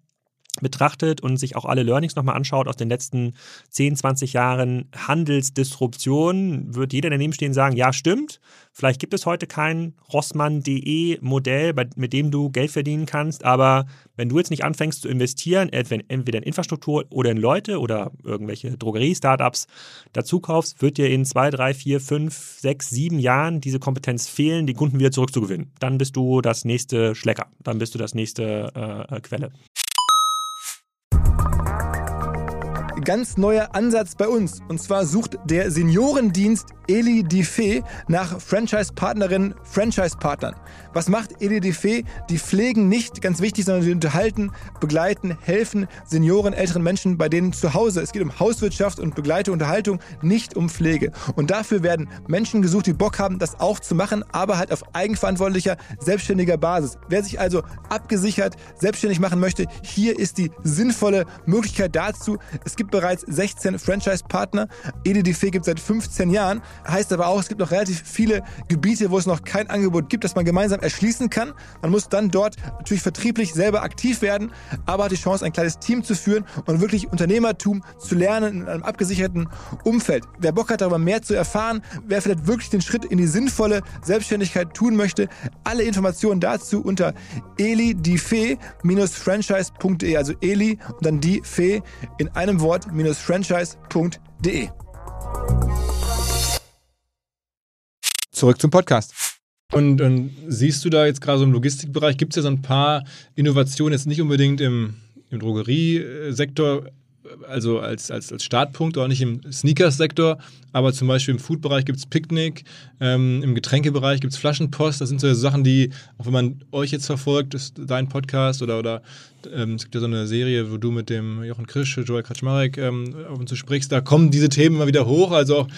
[0.61, 3.35] betrachtet und sich auch alle Learnings nochmal anschaut aus den letzten
[3.71, 8.41] 10, 20 Jahren Handelsdisruption, wird jeder daneben stehen und sagen, ja, stimmt.
[8.73, 13.87] Vielleicht gibt es heute kein Rossmann.de Modell, mit dem du Geld verdienen kannst, aber
[14.17, 18.77] wenn du jetzt nicht anfängst zu investieren, entweder in Infrastruktur oder in Leute oder irgendwelche
[18.77, 19.67] Drogerie-Startups
[20.13, 24.67] dazu kaufst, wird dir in zwei, drei, vier, fünf, sechs, sieben Jahren diese Kompetenz fehlen,
[24.67, 25.73] die Kunden wieder zurückzugewinnen.
[25.79, 29.53] Dann bist du das nächste Schlecker, dann bist du das nächste äh, Quelle
[33.11, 34.61] ganz neuer Ansatz bei uns.
[34.69, 40.55] Und zwar sucht der Seniorendienst Eli Diffé nach Franchise-Partnerinnen, Franchise-Partnern.
[40.93, 42.05] Was macht Eli Diffé?
[42.29, 47.53] Die pflegen nicht, ganz wichtig, sondern sie unterhalten, begleiten, helfen Senioren, älteren Menschen bei denen
[47.53, 48.01] zu Hause.
[48.01, 51.13] Es geht um Hauswirtschaft und begleite Unterhaltung, nicht um Pflege.
[51.37, 54.83] Und dafür werden Menschen gesucht, die Bock haben, das auch zu machen, aber halt auf
[54.95, 56.99] eigenverantwortlicher, selbstständiger Basis.
[57.09, 62.39] Wer sich also abgesichert selbstständig machen möchte, hier ist die sinnvolle Möglichkeit dazu.
[62.65, 64.69] Es gibt bereits 16 Franchise-Partner.
[65.05, 66.61] EDDF gibt es seit 15 Jahren.
[66.87, 70.25] Heißt aber auch, es gibt noch relativ viele Gebiete, wo es noch kein Angebot gibt,
[70.25, 71.55] das man gemeinsam erschließen kann.
[71.81, 74.53] Man muss dann dort natürlich vertrieblich selber aktiv werden,
[74.85, 78.69] aber hat die Chance, ein kleines Team zu führen und wirklich Unternehmertum zu lernen in
[78.69, 79.49] einem abgesicherten
[79.85, 80.25] Umfeld.
[80.39, 83.81] Wer Bock hat, darüber mehr zu erfahren, wer vielleicht wirklich den Schritt in die sinnvolle
[84.03, 85.31] Selbstständigkeit tun möchte,
[85.65, 87.15] alle Informationen dazu unter
[87.57, 91.81] elidifee-franchise.de, also Eli und dann die Fee
[92.19, 92.80] in einem Wort
[93.19, 94.69] franchise.de.
[98.33, 99.13] Zurück zum Podcast.
[99.73, 102.63] Und, und, siehst du da jetzt gerade so im Logistikbereich, gibt es ja so ein
[102.63, 104.97] paar Innovationen, jetzt nicht unbedingt im,
[105.31, 106.87] im Drogeriesektor,
[107.49, 110.39] also als, als, als Startpunkt, auch nicht im Sneakers-Sektor,
[110.73, 112.65] aber zum Beispiel im Food-Bereich gibt es Picknick,
[113.01, 115.01] ähm, im Getränkebereich gibt es Flaschenpost.
[115.01, 118.79] Das sind so Sachen, die, auch wenn man euch jetzt verfolgt, ist dein Podcast oder,
[118.79, 119.03] oder
[119.53, 122.79] ähm, es gibt ja so eine Serie, wo du mit dem Jochen Krisch, Joel Kaczmarek
[122.79, 125.33] ähm, auf zu sprichst, da kommen diese Themen immer wieder hoch.
[125.33, 125.69] Also auch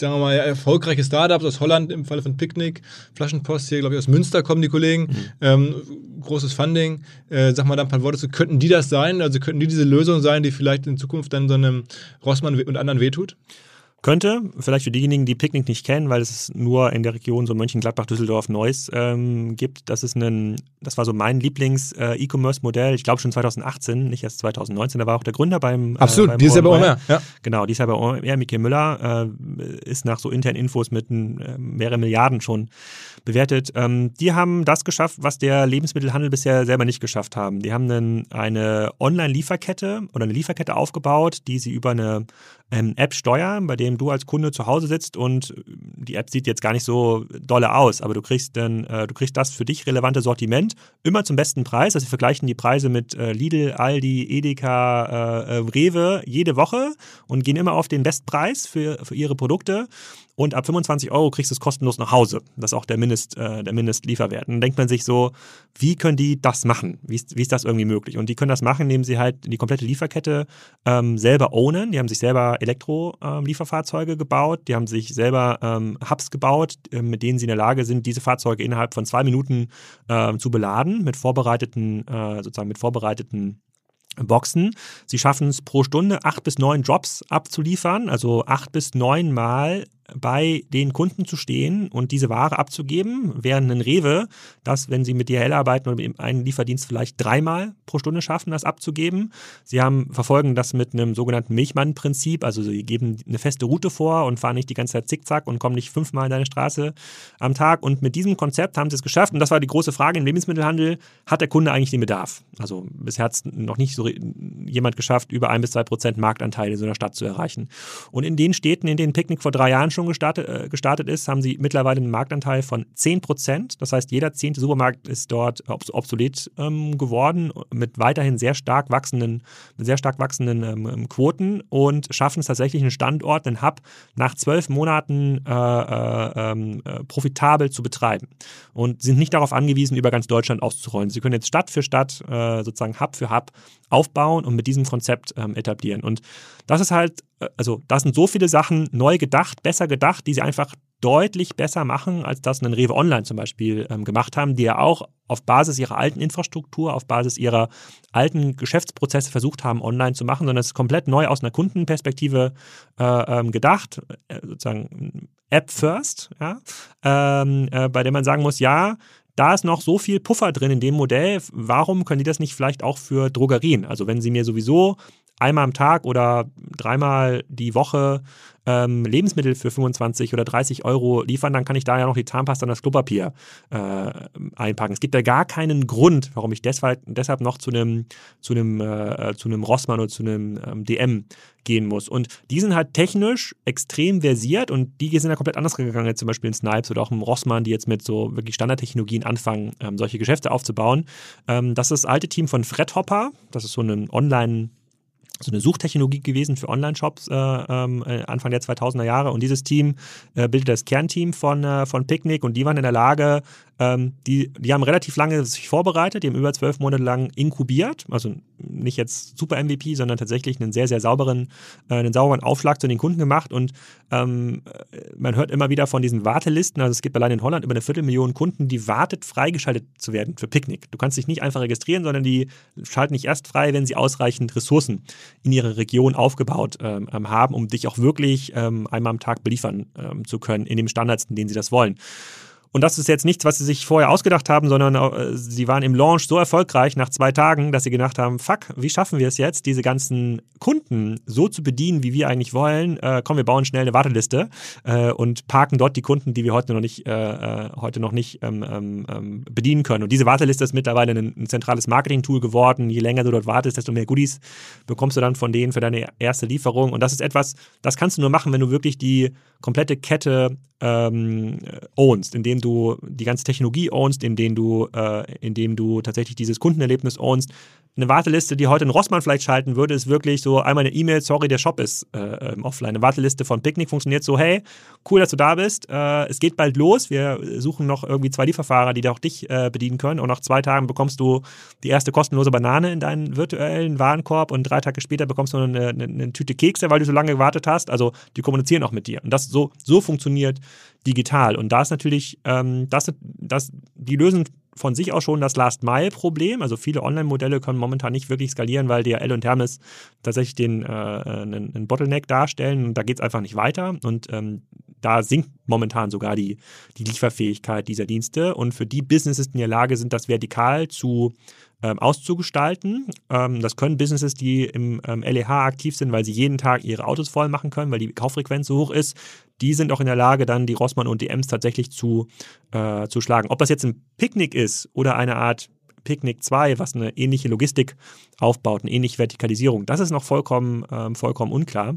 [0.00, 2.82] sagen wir mal, erfolgreiche Startups aus Holland im Falle von Picknick,
[3.14, 5.16] Flaschenpost hier, glaube ich, aus Münster kommen die Kollegen, mhm.
[5.40, 5.74] ähm,
[6.22, 7.02] großes Funding.
[7.28, 9.20] Äh, sag mal da ein paar Worte zu, könnten die das sein?
[9.20, 11.84] Also könnten die diese Lösung sein, die vielleicht in Zukunft dann so einem
[12.24, 13.36] Rossmann und anderen wehtut?
[14.02, 17.54] Könnte, vielleicht für diejenigen, die Picknick nicht kennen, weil es nur in der Region so
[17.54, 19.90] Mönchengladbach, Düsseldorf, Neuss ähm, gibt.
[19.90, 24.38] Das ist ein, das war so mein Lieblings-E-Commerce-Modell, äh, ich glaube schon 2018, nicht erst
[24.38, 26.70] 2019, da war auch der Gründer beim äh, Absolut, äh, beim die ist ja bei
[26.70, 26.98] OMR.
[27.08, 27.20] Ja.
[27.42, 31.10] Genau, die ist ja bei OMR, Michael Müller, äh, ist nach so internen Infos mit
[31.10, 31.14] äh,
[31.58, 32.70] mehreren Milliarden schon
[33.26, 33.70] bewertet.
[33.74, 37.60] Ähm, die haben das geschafft, was der Lebensmittelhandel bisher selber nicht geschafft haben.
[37.60, 42.26] Die haben einen, eine Online-Lieferkette oder eine Lieferkette aufgebaut, die sie über eine
[42.70, 46.46] ähm, App steuern, bei dem du als Kunde zu Hause sitzt und die App sieht
[46.46, 49.64] jetzt gar nicht so dolle aus, aber du kriegst dann, äh, du kriegst das für
[49.64, 51.94] dich relevante Sortiment immer zum besten Preis.
[51.94, 56.92] Also sie vergleichen die Preise mit äh, Lidl, Aldi, Edeka, äh, äh Rewe jede Woche
[57.26, 59.88] und gehen immer auf den Bestpreis für, für ihre Produkte
[60.40, 62.40] und ab 25 Euro kriegst du es kostenlos nach Hause.
[62.56, 64.48] Das ist auch der, Mindest, äh, der Mindestlieferwert.
[64.48, 65.32] Und dann denkt man sich so,
[65.78, 66.98] wie können die das machen?
[67.02, 68.16] Wie ist, wie ist das irgendwie möglich?
[68.16, 70.46] Und die können das machen, indem sie halt die komplette Lieferkette
[70.86, 71.92] ähm, selber ownen.
[71.92, 74.60] Die haben sich selber Elektro-Lieferfahrzeuge ähm, gebaut.
[74.66, 78.06] Die haben sich selber ähm, Hubs gebaut, äh, mit denen sie in der Lage sind,
[78.06, 79.68] diese Fahrzeuge innerhalb von zwei Minuten
[80.08, 83.60] äh, zu beladen mit vorbereiteten, äh, sozusagen mit vorbereiteten
[84.16, 84.70] Boxen.
[85.06, 89.84] Sie schaffen es pro Stunde acht bis neun Drops abzuliefern, also acht bis neun Mal
[90.18, 94.28] bei den Kunden zu stehen und diese Ware abzugeben, während ein Rewe
[94.64, 98.50] das, wenn sie mit DHL arbeiten oder mit einem Lieferdienst vielleicht dreimal pro Stunde schaffen,
[98.50, 99.32] das abzugeben.
[99.64, 104.26] Sie haben, verfolgen das mit einem sogenannten Milchmann-Prinzip, also sie geben eine feste Route vor
[104.26, 106.94] und fahren nicht die ganze Zeit zickzack und kommen nicht fünfmal in deine Straße
[107.38, 107.82] am Tag.
[107.82, 109.32] Und mit diesem Konzept haben sie es geschafft.
[109.32, 112.42] Und das war die große Frage im Lebensmittelhandel, hat der Kunde eigentlich den Bedarf?
[112.58, 114.08] Also bisher hat es noch nicht so
[114.66, 117.68] jemand geschafft, über ein bis zwei Prozent Marktanteil in so einer Stadt zu erreichen.
[118.10, 121.08] Und in den Städten, in denen Picknick vor drei Jahren schon schon gestartet, äh, gestartet
[121.08, 123.80] ist, haben sie mittlerweile einen Marktanteil von 10 Prozent.
[123.80, 129.42] Das heißt, jeder zehnte Supermarkt ist dort obsolet ähm, geworden, mit weiterhin sehr stark wachsenden,
[129.76, 133.80] sehr stark wachsenden ähm, ähm, Quoten und schaffen es tatsächlich, einen Standort, einen Hub
[134.14, 138.28] nach zwölf Monaten äh, äh, ähm, äh, profitabel zu betreiben
[138.72, 141.10] und sind nicht darauf angewiesen, über ganz Deutschland auszurollen.
[141.10, 143.50] Sie können jetzt Stadt für Stadt äh, sozusagen Hub für Hub
[143.90, 146.02] aufbauen und mit diesem Konzept ähm, etablieren.
[146.02, 146.20] Und
[146.66, 150.34] das ist halt, äh, also das sind so viele Sachen neu gedacht, besser gedacht, die
[150.34, 154.54] sie einfach deutlich besser machen, als das ein Rewe Online zum Beispiel ähm, gemacht haben,
[154.54, 157.68] die ja auch auf Basis ihrer alten Infrastruktur, auf Basis ihrer
[158.12, 162.52] alten Geschäftsprozesse versucht haben, online zu machen, sondern es ist komplett neu aus einer Kundenperspektive
[162.98, 166.60] äh, ähm, gedacht, äh, sozusagen App First, ja,
[167.02, 168.96] ähm, äh, bei dem man sagen muss, ja,
[169.40, 171.40] da ist noch so viel Puffer drin in dem Modell.
[171.50, 173.86] Warum können die das nicht vielleicht auch für Drogerien?
[173.86, 174.98] Also wenn sie mir sowieso
[175.40, 178.22] einmal am Tag oder dreimal die Woche
[178.66, 182.24] ähm, Lebensmittel für 25 oder 30 Euro liefern, dann kann ich da ja noch die
[182.24, 183.32] Zahnpasta und das Klopapier
[183.70, 184.10] äh,
[184.54, 184.92] einpacken.
[184.92, 188.06] Es gibt ja gar keinen Grund, warum ich deshalb, deshalb noch zu einem
[188.40, 191.24] zu einem äh, zu einem Rossmann oder zu einem ähm, DM
[191.64, 192.08] gehen muss.
[192.08, 196.26] Und die sind halt technisch extrem versiert und die sind ja komplett anders gegangen, zum
[196.26, 199.98] Beispiel in Snipes oder auch im Rossmann, die jetzt mit so wirklich Standardtechnologien anfangen, ähm,
[199.98, 201.06] solche Geschäfte aufzubauen.
[201.48, 204.70] Ähm, das ist das alte Team von Fred Hopper, das ist so ein Online-
[205.42, 209.32] so eine Suchtechnologie gewesen für Online-Shops äh, ähm, äh, Anfang der 2000er Jahre.
[209.32, 209.94] Und dieses Team
[210.34, 213.42] äh, bildet das Kernteam von, äh, von Picnic und die waren in der Lage,
[213.80, 218.04] ähm, die, die haben relativ lange sich vorbereitet, die haben über zwölf Monate lang inkubiert,
[218.10, 221.48] also nicht jetzt super MVP, sondern tatsächlich einen sehr, sehr sauberen,
[221.88, 223.54] äh, einen sauberen Aufschlag zu den Kunden gemacht.
[223.54, 223.72] Und
[224.10, 224.60] ähm,
[225.16, 227.80] man hört immer wieder von diesen Wartelisten, also es gibt allein in Holland über eine
[227.80, 230.90] Viertelmillion Kunden, die wartet, freigeschaltet zu werden für Picknick.
[230.90, 232.48] Du kannst dich nicht einfach registrieren, sondern die
[232.82, 235.04] schalten nicht erst frei, wenn sie ausreichend Ressourcen
[235.42, 239.86] in ihrer Region aufgebaut ähm, haben, um dich auch wirklich ähm, einmal am Tag beliefern
[239.96, 241.96] ähm, zu können, in den Standards, in denen sie das wollen.
[242.72, 245.82] Und das ist jetzt nichts, was sie sich vorher ausgedacht haben, sondern äh, sie waren
[245.82, 249.26] im Launch so erfolgreich nach zwei Tagen, dass sie gedacht haben, fuck, wie schaffen wir
[249.26, 252.96] es jetzt, diese ganzen Kunden so zu bedienen, wie wir eigentlich wollen?
[252.98, 254.48] Äh, komm, wir bauen schnell eine Warteliste
[254.84, 258.12] äh, und parken dort die Kunden, die wir heute noch nicht, äh, äh heute noch
[258.12, 260.04] nicht ähm, ähm, ähm, bedienen können.
[260.04, 262.88] Und diese Warteliste ist mittlerweile ein, ein zentrales Marketing-Tool geworden.
[262.88, 264.38] Je länger du dort wartest, desto mehr Goodies
[264.86, 266.92] bekommst du dann von denen für deine erste Lieferung.
[266.92, 270.56] Und das ist etwas, das kannst du nur machen, wenn du wirklich die komplette Kette
[270.80, 271.58] ähm,
[271.96, 277.18] ownst, indem du die ganze Technologie ownst, indem du, äh, indem du tatsächlich dieses Kundenerlebnis
[277.18, 277.52] ownst,
[277.96, 281.20] eine Warteliste, die heute ein Rossmann vielleicht schalten würde, ist wirklich so einmal eine E-Mail,
[281.20, 282.90] sorry, der Shop ist äh, ähm, offline.
[282.90, 284.62] Eine Warteliste von Picknick funktioniert so, hey,
[285.10, 285.88] cool, dass du da bist.
[285.90, 287.10] Äh, es geht bald los.
[287.10, 290.20] Wir suchen noch irgendwie zwei Lieferfahrer, die auch dich äh, bedienen können.
[290.20, 291.42] Und nach zwei Tagen bekommst du
[291.82, 295.88] die erste kostenlose Banane in deinen virtuellen Warenkorb und drei Tage später bekommst du eine,
[295.88, 297.90] eine, eine Tüte Kekse, weil du so lange gewartet hast.
[297.90, 299.20] Also die kommunizieren auch mit dir.
[299.24, 300.60] Und das so, so funktioniert
[301.06, 301.56] digital.
[301.56, 304.44] Und da ist natürlich, ähm, das, das, die lösen
[304.80, 306.62] von sich aus schon das Last-Mile-Problem.
[306.62, 309.78] Also viele Online-Modelle können momentan nicht wirklich skalieren, weil DHL und Hermes
[310.22, 313.96] tatsächlich den, äh, einen, einen, Bottleneck darstellen und da geht es einfach nicht weiter.
[314.02, 314.62] Und ähm,
[315.00, 316.56] da sinkt momentan sogar die,
[316.96, 318.54] die Lieferfähigkeit dieser Dienste.
[318.54, 321.32] Und für die Businesses, die in der Lage sind, das vertikal zu
[321.82, 323.06] ähm, auszugestalten.
[323.30, 327.06] Ähm, das können Businesses, die im ähm, LEH aktiv sind, weil sie jeden Tag ihre
[327.06, 329.16] Autos voll machen können, weil die Kauffrequenz so hoch ist.
[329.60, 332.28] Die sind auch in der Lage, dann die Rossmann und DMs tatsächlich zu,
[332.72, 333.48] äh, zu schlagen.
[333.50, 335.68] Ob das jetzt ein Picknick ist oder eine Art
[336.04, 337.96] Picknick 2, was eine ähnliche Logistik
[338.38, 341.96] aufbaut, eine ähnliche Vertikalisierung, das ist noch vollkommen, ähm, vollkommen unklar.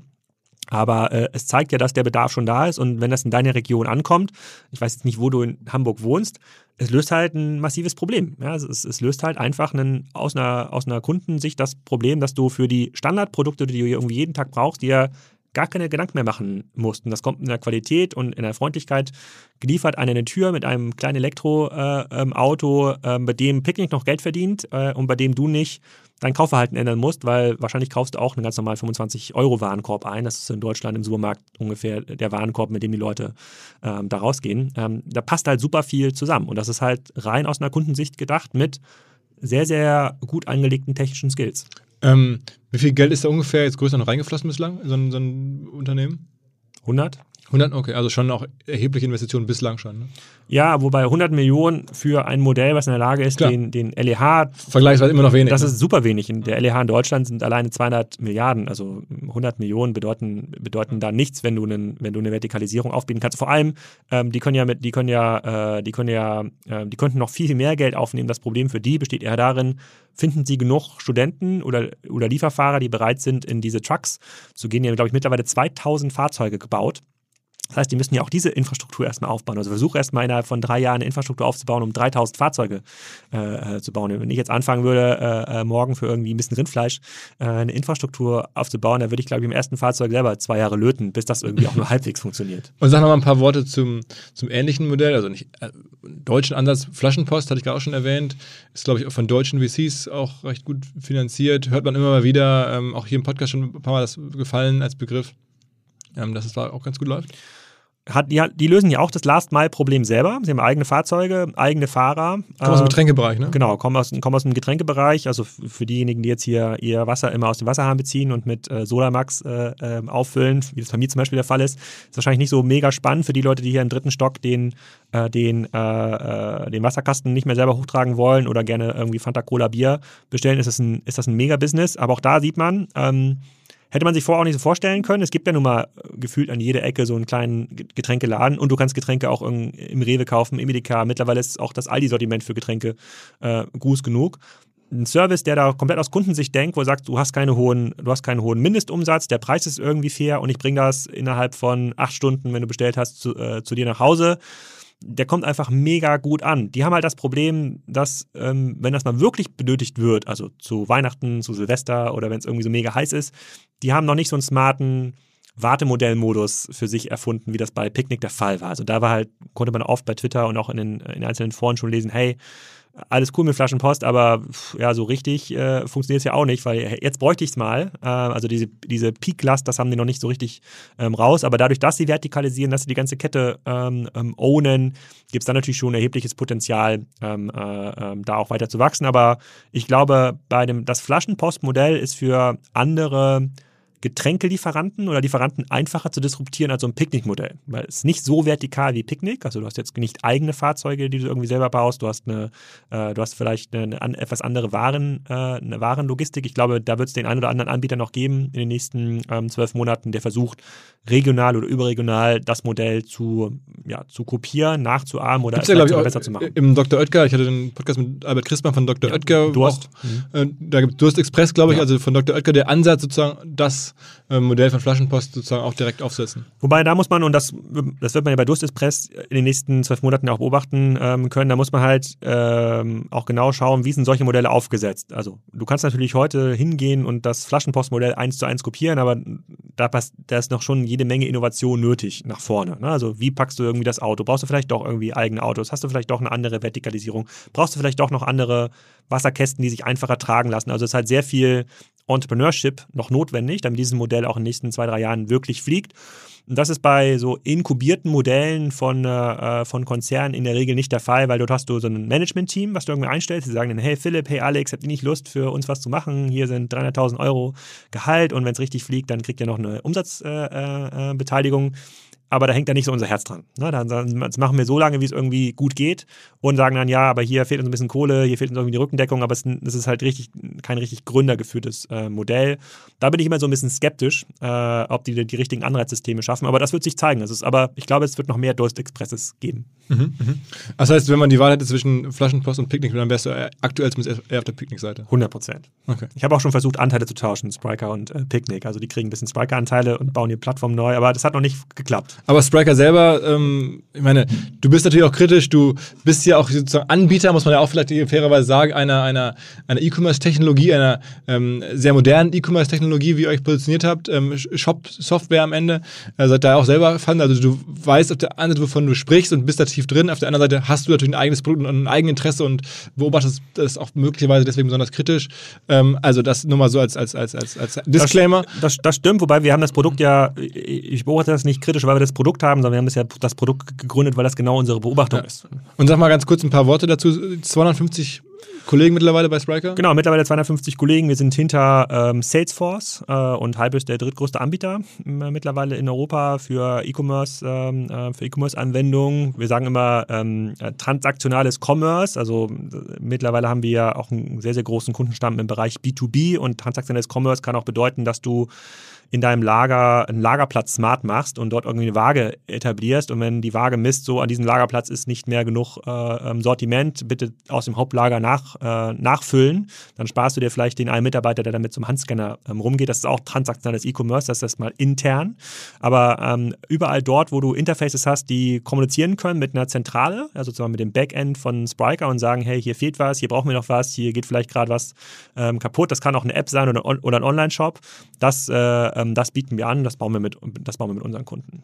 [0.69, 3.32] Aber äh, es zeigt ja, dass der Bedarf schon da ist und wenn das in
[3.32, 4.32] deiner Region ankommt,
[4.71, 6.39] ich weiß jetzt nicht, wo du in Hamburg wohnst,
[6.78, 8.36] es löst halt ein massives Problem.
[8.41, 12.34] Ja, es, es, löst halt einfach einen, aus, einer, aus einer Kundensicht das Problem, dass
[12.34, 15.12] du für die Standardprodukte, die du irgendwie jeden Tag brauchst, dir
[15.53, 17.09] gar keine Gedanken mehr machen mussten.
[17.09, 19.11] Das kommt in der Qualität und in der Freundlichkeit
[19.59, 24.21] geliefert an eine Tür mit einem kleinen Elektroauto, äh, äh, bei dem Picknick noch Geld
[24.21, 25.81] verdient äh, und bei dem du nicht
[26.19, 30.05] dein Kaufverhalten ändern musst, weil wahrscheinlich kaufst du auch einen ganz normalen 25 Euro Warenkorb
[30.05, 30.23] ein.
[30.23, 33.33] Das ist in Deutschland im Supermarkt ungefähr der Warenkorb, mit dem die Leute
[33.83, 34.73] ähm, da rausgehen.
[34.77, 38.17] Ähm, da passt halt super viel zusammen und das ist halt rein aus einer Kundensicht
[38.17, 38.79] gedacht mit
[39.41, 41.65] sehr, sehr gut angelegten technischen Skills.
[42.03, 45.17] Ähm, wie viel Geld ist da ungefähr jetzt größer noch reingeflossen bislang, so ein, so
[45.17, 46.27] ein Unternehmen?
[46.81, 47.19] 100?
[47.47, 49.99] 100, okay, also schon auch erhebliche Investitionen bislang schon.
[49.99, 50.06] Ne?
[50.47, 54.49] Ja, wobei 100 Millionen für ein Modell, was in der Lage ist, den, den LEH.
[54.69, 55.51] Vergleichsweise immer noch wenig.
[55.51, 55.67] Das ne?
[55.67, 56.27] ist super wenig.
[56.29, 58.67] Der LEH in Deutschland sind alleine 200 Milliarden.
[58.67, 63.19] Also 100 Millionen bedeuten, bedeuten da nichts, wenn du, einen, wenn du eine Vertikalisierung aufbieten
[63.19, 63.38] kannst.
[63.38, 63.73] Vor allem,
[64.10, 67.19] ähm, die können ja mit, die können ja, äh, die können ja, äh, die könnten
[67.19, 68.27] noch viel, viel mehr Geld aufnehmen.
[68.27, 69.79] Das Problem für die besteht eher darin,
[70.15, 74.19] finden sie genug Studenten oder, oder Lieferfahrer, die bereit sind, in diese Trucks
[74.56, 74.84] zu gehen.
[74.84, 77.01] Die haben, glaube ich, mittlerweile 2000 Fahrzeuge gebaut.
[77.69, 79.58] Das heißt, die müssen ja auch diese Infrastruktur erstmal aufbauen.
[79.58, 82.82] Also versuche erstmal innerhalb von drei Jahren eine Infrastruktur aufzubauen, um 3000 Fahrzeuge
[83.32, 84.19] äh, äh, zu bauen.
[84.19, 86.99] Wenn ich jetzt anfangen würde, äh, äh, morgen für irgendwie ein bisschen Rindfleisch
[87.39, 90.76] äh, eine Infrastruktur aufzubauen, dann würde ich, glaube ich, im ersten Fahrzeug selber zwei Jahre
[90.76, 92.71] löten, bis das irgendwie auch nur halbwegs funktioniert.
[92.80, 94.02] Und sag noch mal ein paar Worte zum,
[94.34, 95.69] zum ähnlichen Modell, also nicht äh,
[96.04, 96.88] deutschen Ansatz.
[96.91, 98.36] Flaschenpost, hatte ich gerade auch schon erwähnt,
[98.73, 101.69] ist, glaube ich, von deutschen VCs auch recht gut finanziert.
[101.71, 104.19] Hört man immer mal wieder, ähm, auch hier im Podcast schon ein paar Mal das
[104.34, 105.34] gefallen als Begriff
[106.17, 107.34] ähm, dass es da auch ganz gut läuft?
[108.10, 110.39] hat, die, die lösen ja auch das Last-Mile-Problem selber.
[110.43, 112.39] Sie haben eigene Fahrzeuge, eigene Fahrer.
[112.60, 113.49] Kommen aus dem Getränkebereich, ne?
[113.49, 115.28] Genau, kommen aus, kommen aus dem Getränkebereich.
[115.28, 118.69] Also für diejenigen, die jetzt hier ihr Wasser immer aus dem Wasserhahn beziehen und mit
[118.69, 122.17] äh, Solamax äh, äh, auffüllen, wie das bei mir zum Beispiel der Fall ist, ist
[122.17, 124.76] wahrscheinlich nicht so mega spannend für die Leute, die hier im dritten Stock den,
[125.13, 125.78] äh, den, äh,
[126.65, 130.60] äh, den Wasserkasten nicht mehr selber hochtragen wollen oder gerne irgendwie Fanta Cola Bier bestellen,
[130.60, 131.95] ist das ein, ist das ein Mega-Business.
[131.95, 133.38] Aber auch da sieht man, ähm,
[133.93, 135.21] Hätte man sich vorher auch nicht so vorstellen können.
[135.21, 138.75] Es gibt ja nun mal gefühlt an jeder Ecke so einen kleinen Getränkeladen und du
[138.75, 141.06] kannst Getränke auch im Rewe kaufen, im Edeka.
[141.06, 142.95] Mittlerweile ist auch das Aldi-Sortiment für Getränke
[143.39, 144.39] äh, groß genug.
[144.91, 147.93] Ein Service, der da komplett aus Kundensicht denkt, wo er sagt, du hast, keine hohen,
[148.03, 151.53] du hast keinen hohen Mindestumsatz, der Preis ist irgendwie fair und ich bringe das innerhalb
[151.53, 154.39] von acht Stunden, wenn du bestellt hast, zu, äh, zu dir nach Hause
[155.05, 156.71] der kommt einfach mega gut an.
[156.71, 160.87] Die haben halt das Problem, dass, ähm, wenn das mal wirklich benötigt wird, also zu
[160.87, 163.33] Weihnachten, zu Silvester oder wenn es irgendwie so mega heiß ist,
[163.83, 165.13] die haben noch nicht so einen smarten
[165.55, 168.69] Wartemodellmodus für sich erfunden, wie das bei Picknick der Fall war.
[168.69, 171.51] Also da war halt, konnte man oft bei Twitter und auch in den, in einzelnen
[171.51, 172.37] Foren schon lesen, hey,
[173.10, 174.43] alles cool mit Flaschenpost, aber
[174.77, 177.91] ja, so richtig äh, funktioniert es ja auch nicht, weil jetzt bräuchte ich es mal.
[178.03, 180.62] Äh, also diese, diese Peak-Last, das haben die noch nicht so richtig
[180.99, 184.93] ähm, raus, aber dadurch, dass sie vertikalisieren, dass sie die ganze Kette ähm, ähm, ownen,
[185.32, 189.06] gibt es dann natürlich schon erhebliches Potenzial, ähm, äh, ähm, da auch weiter zu wachsen.
[189.06, 189.39] Aber
[189.71, 193.49] ich glaube, bei dem, das Flaschenpost-Modell ist für andere
[194.03, 197.55] Getränkelieferanten oder Lieferanten einfacher zu disruptieren als so ein Picknick-Modell.
[197.67, 199.45] Weil es ist nicht so vertikal wie Picknick.
[199.45, 202.01] Also du hast jetzt nicht eigene Fahrzeuge, die du irgendwie selber baust.
[202.01, 202.51] Du hast eine,
[202.89, 206.45] äh, du hast vielleicht eine, eine etwas andere Waren, äh, eine Warenlogistik.
[206.45, 209.21] Ich glaube, da wird es den einen oder anderen Anbieter noch geben in den nächsten
[209.31, 210.61] ähm, zwölf Monaten, der versucht,
[211.09, 216.31] regional oder überregional das Modell zu, ja, zu kopieren, nachzuahmen oder ja, ich, besser zu
[216.31, 216.49] machen.
[216.55, 216.99] Im Dr.
[216.99, 219.09] Oetker, ich hatte den Podcast mit Albert Christmann von Dr.
[219.09, 219.51] Ja, Oetker.
[219.51, 219.89] Durst.
[219.93, 220.23] Auch, mhm.
[220.33, 221.83] äh, da gibt Durst Express, glaube ich, ja.
[221.83, 222.35] also von Dr.
[222.35, 223.92] Oetker der Ansatz sozusagen, das
[224.29, 226.45] äh, Modell von Flaschenpost sozusagen auch direkt aufsetzen.
[226.60, 227.53] Wobei da muss man, und das,
[227.99, 231.49] das wird man ja bei Durstexpress in den nächsten zwölf Monaten auch beobachten ähm, können,
[231.49, 235.13] da muss man halt ähm, auch genau schauen, wie sind solche Modelle aufgesetzt.
[235.13, 239.17] Also du kannst natürlich heute hingehen und das Flaschenpostmodell eins zu eins kopieren, aber
[239.75, 242.77] da, passt, da ist noch schon jede Menge Innovation nötig nach vorne.
[242.79, 242.88] Ne?
[242.88, 244.23] Also wie packst du irgendwie das Auto?
[244.23, 245.71] Brauchst du vielleicht doch irgendwie eigene Autos?
[245.71, 247.27] Hast du vielleicht doch eine andere Vertikalisierung?
[247.51, 248.69] Brauchst du vielleicht doch noch andere
[249.10, 250.71] Wasserkästen, die sich einfacher tragen lassen?
[250.71, 251.65] Also es ist halt sehr viel
[252.07, 255.93] Entrepreneurship noch notwendig, damit dieses Modell auch in den nächsten zwei, drei Jahren wirklich fliegt.
[256.45, 260.91] Und das ist bei so inkubierten Modellen von, äh, von Konzernen in der Regel nicht
[260.91, 263.47] der Fall, weil dort hast du so ein Management-Team, was du irgendwie einstellst.
[263.47, 265.87] Sie sagen dann, hey Philipp, hey Alex, habt ihr nicht Lust für uns was zu
[265.89, 266.27] machen?
[266.27, 267.53] Hier sind 300.000 Euro
[267.91, 271.67] Gehalt und wenn es richtig fliegt, dann kriegt ihr noch eine Umsatzbeteiligung.
[271.67, 271.79] Äh, äh,
[272.34, 273.43] aber da hängt ja nicht so unser Herz dran.
[273.60, 273.69] Ne?
[273.69, 276.08] Dann, das machen wir so lange, wie es irgendwie gut geht
[276.41, 278.72] und sagen dann, ja, aber hier fehlt uns ein bisschen Kohle, hier fehlt uns irgendwie
[278.72, 280.32] die Rückendeckung, aber es, es ist halt richtig,
[280.63, 282.58] kein richtig gründergeführtes äh, Modell.
[283.00, 286.48] Da bin ich immer so ein bisschen skeptisch, äh, ob die die richtigen Anreizsysteme schaffen,
[286.48, 287.22] aber das wird sich zeigen.
[287.22, 289.65] Das ist, aber ich glaube, es wird noch mehr Durst Expresses geben.
[289.89, 290.34] Mhm, mh.
[290.78, 293.91] Das heißt, wenn man die Wahl hätte zwischen Flaschenpost und Picknick, dann wärst du aktuell
[293.91, 295.04] zumindest eher auf der Picknick-Seite.
[295.04, 295.69] 100 Prozent.
[295.88, 296.08] Okay.
[296.15, 298.65] Ich habe auch schon versucht, Anteile zu tauschen, Spriker und äh, Picknick.
[298.65, 301.41] Also die kriegen ein bisschen Spriker-Anteile und bauen die Plattform neu, aber das hat noch
[301.41, 302.22] nicht geklappt.
[302.25, 304.25] Aber Spriker selber, ähm, ich meine,
[304.62, 307.69] du bist natürlich auch kritisch, du bist ja auch sozusagen Anbieter, muss man ja auch
[307.69, 309.36] vielleicht fairerweise sagen, einer, einer,
[309.67, 315.51] einer E-Commerce-Technologie, einer ähm, sehr modernen E-Commerce-Technologie, wie ihr euch positioniert habt, ähm, Shop-Software am
[315.51, 315.81] Ende,
[316.17, 317.21] äh, seid da auch selber fand.
[317.21, 320.09] Also du weißt auf der einen Seite, wovon du sprichst und bist da tief drin,
[320.09, 322.62] auf der anderen Seite hast du natürlich ein eigenes Produkt und ein Eigeninteresse und
[322.95, 325.27] beobachtest das auch möglicherweise deswegen besonders kritisch.
[325.67, 328.43] Ähm, also das nur mal so als, als, als, als, als Disclaimer.
[328.43, 331.83] Das, das, das stimmt, wobei wir haben das Produkt ja, ich beobachte das nicht kritisch,
[331.83, 334.36] weil wir das Produkt haben, sondern wir haben das ja das Produkt gegründet, weil das
[334.36, 335.26] genau unsere Beobachtung ja.
[335.26, 335.47] ist.
[335.78, 337.38] Und sag mal ganz kurz ein paar Worte dazu.
[337.38, 338.21] 250
[338.65, 339.76] Kollegen mittlerweile bei Spriker?
[339.76, 341.10] Genau, mittlerweile 250 Kollegen.
[341.10, 345.89] Wir sind hinter ähm, Salesforce äh, und Hype ist der drittgrößte Anbieter äh, mittlerweile in
[345.89, 349.36] Europa für E-Commerce, ähm, äh, für E-Commerce-Anwendungen.
[349.38, 352.17] Wir sagen immer ähm, äh, transaktionales Commerce.
[352.17, 352.49] Also
[352.99, 357.08] mittlerweile haben wir ja auch einen sehr, sehr großen Kundenstamm im Bereich B2B und transaktionales
[357.13, 358.47] Commerce kann auch bedeuten, dass du
[359.11, 363.41] in deinem Lager einen Lagerplatz smart machst und dort irgendwie eine Waage etablierst und wenn
[363.41, 367.33] die Waage misst, so an diesem Lagerplatz ist nicht mehr genug äh, ähm, Sortiment, bitte
[367.49, 371.53] aus dem Hauptlager nach, äh, nachfüllen, dann sparst du dir vielleicht den einen Mitarbeiter, der
[371.53, 372.89] damit zum Handscanner ähm, rumgeht.
[372.89, 375.37] Das ist auch transaktionales E-Commerce, das ist erstmal intern.
[375.79, 380.51] Aber ähm, überall dort, wo du Interfaces hast, die kommunizieren können mit einer Zentrale, also
[380.51, 383.55] sozusagen mit dem Backend von Spriker und sagen, hey, hier fehlt was, hier brauchen wir
[383.55, 384.93] noch was, hier geht vielleicht gerade was
[385.35, 385.91] ähm, kaputt.
[385.91, 387.79] Das kann auch eine App sein oder, oder ein Online-Shop.
[388.19, 388.53] Das äh,
[388.95, 391.63] ähm, das bieten wir an, das bauen wir mit, das bauen wir mit unseren Kunden.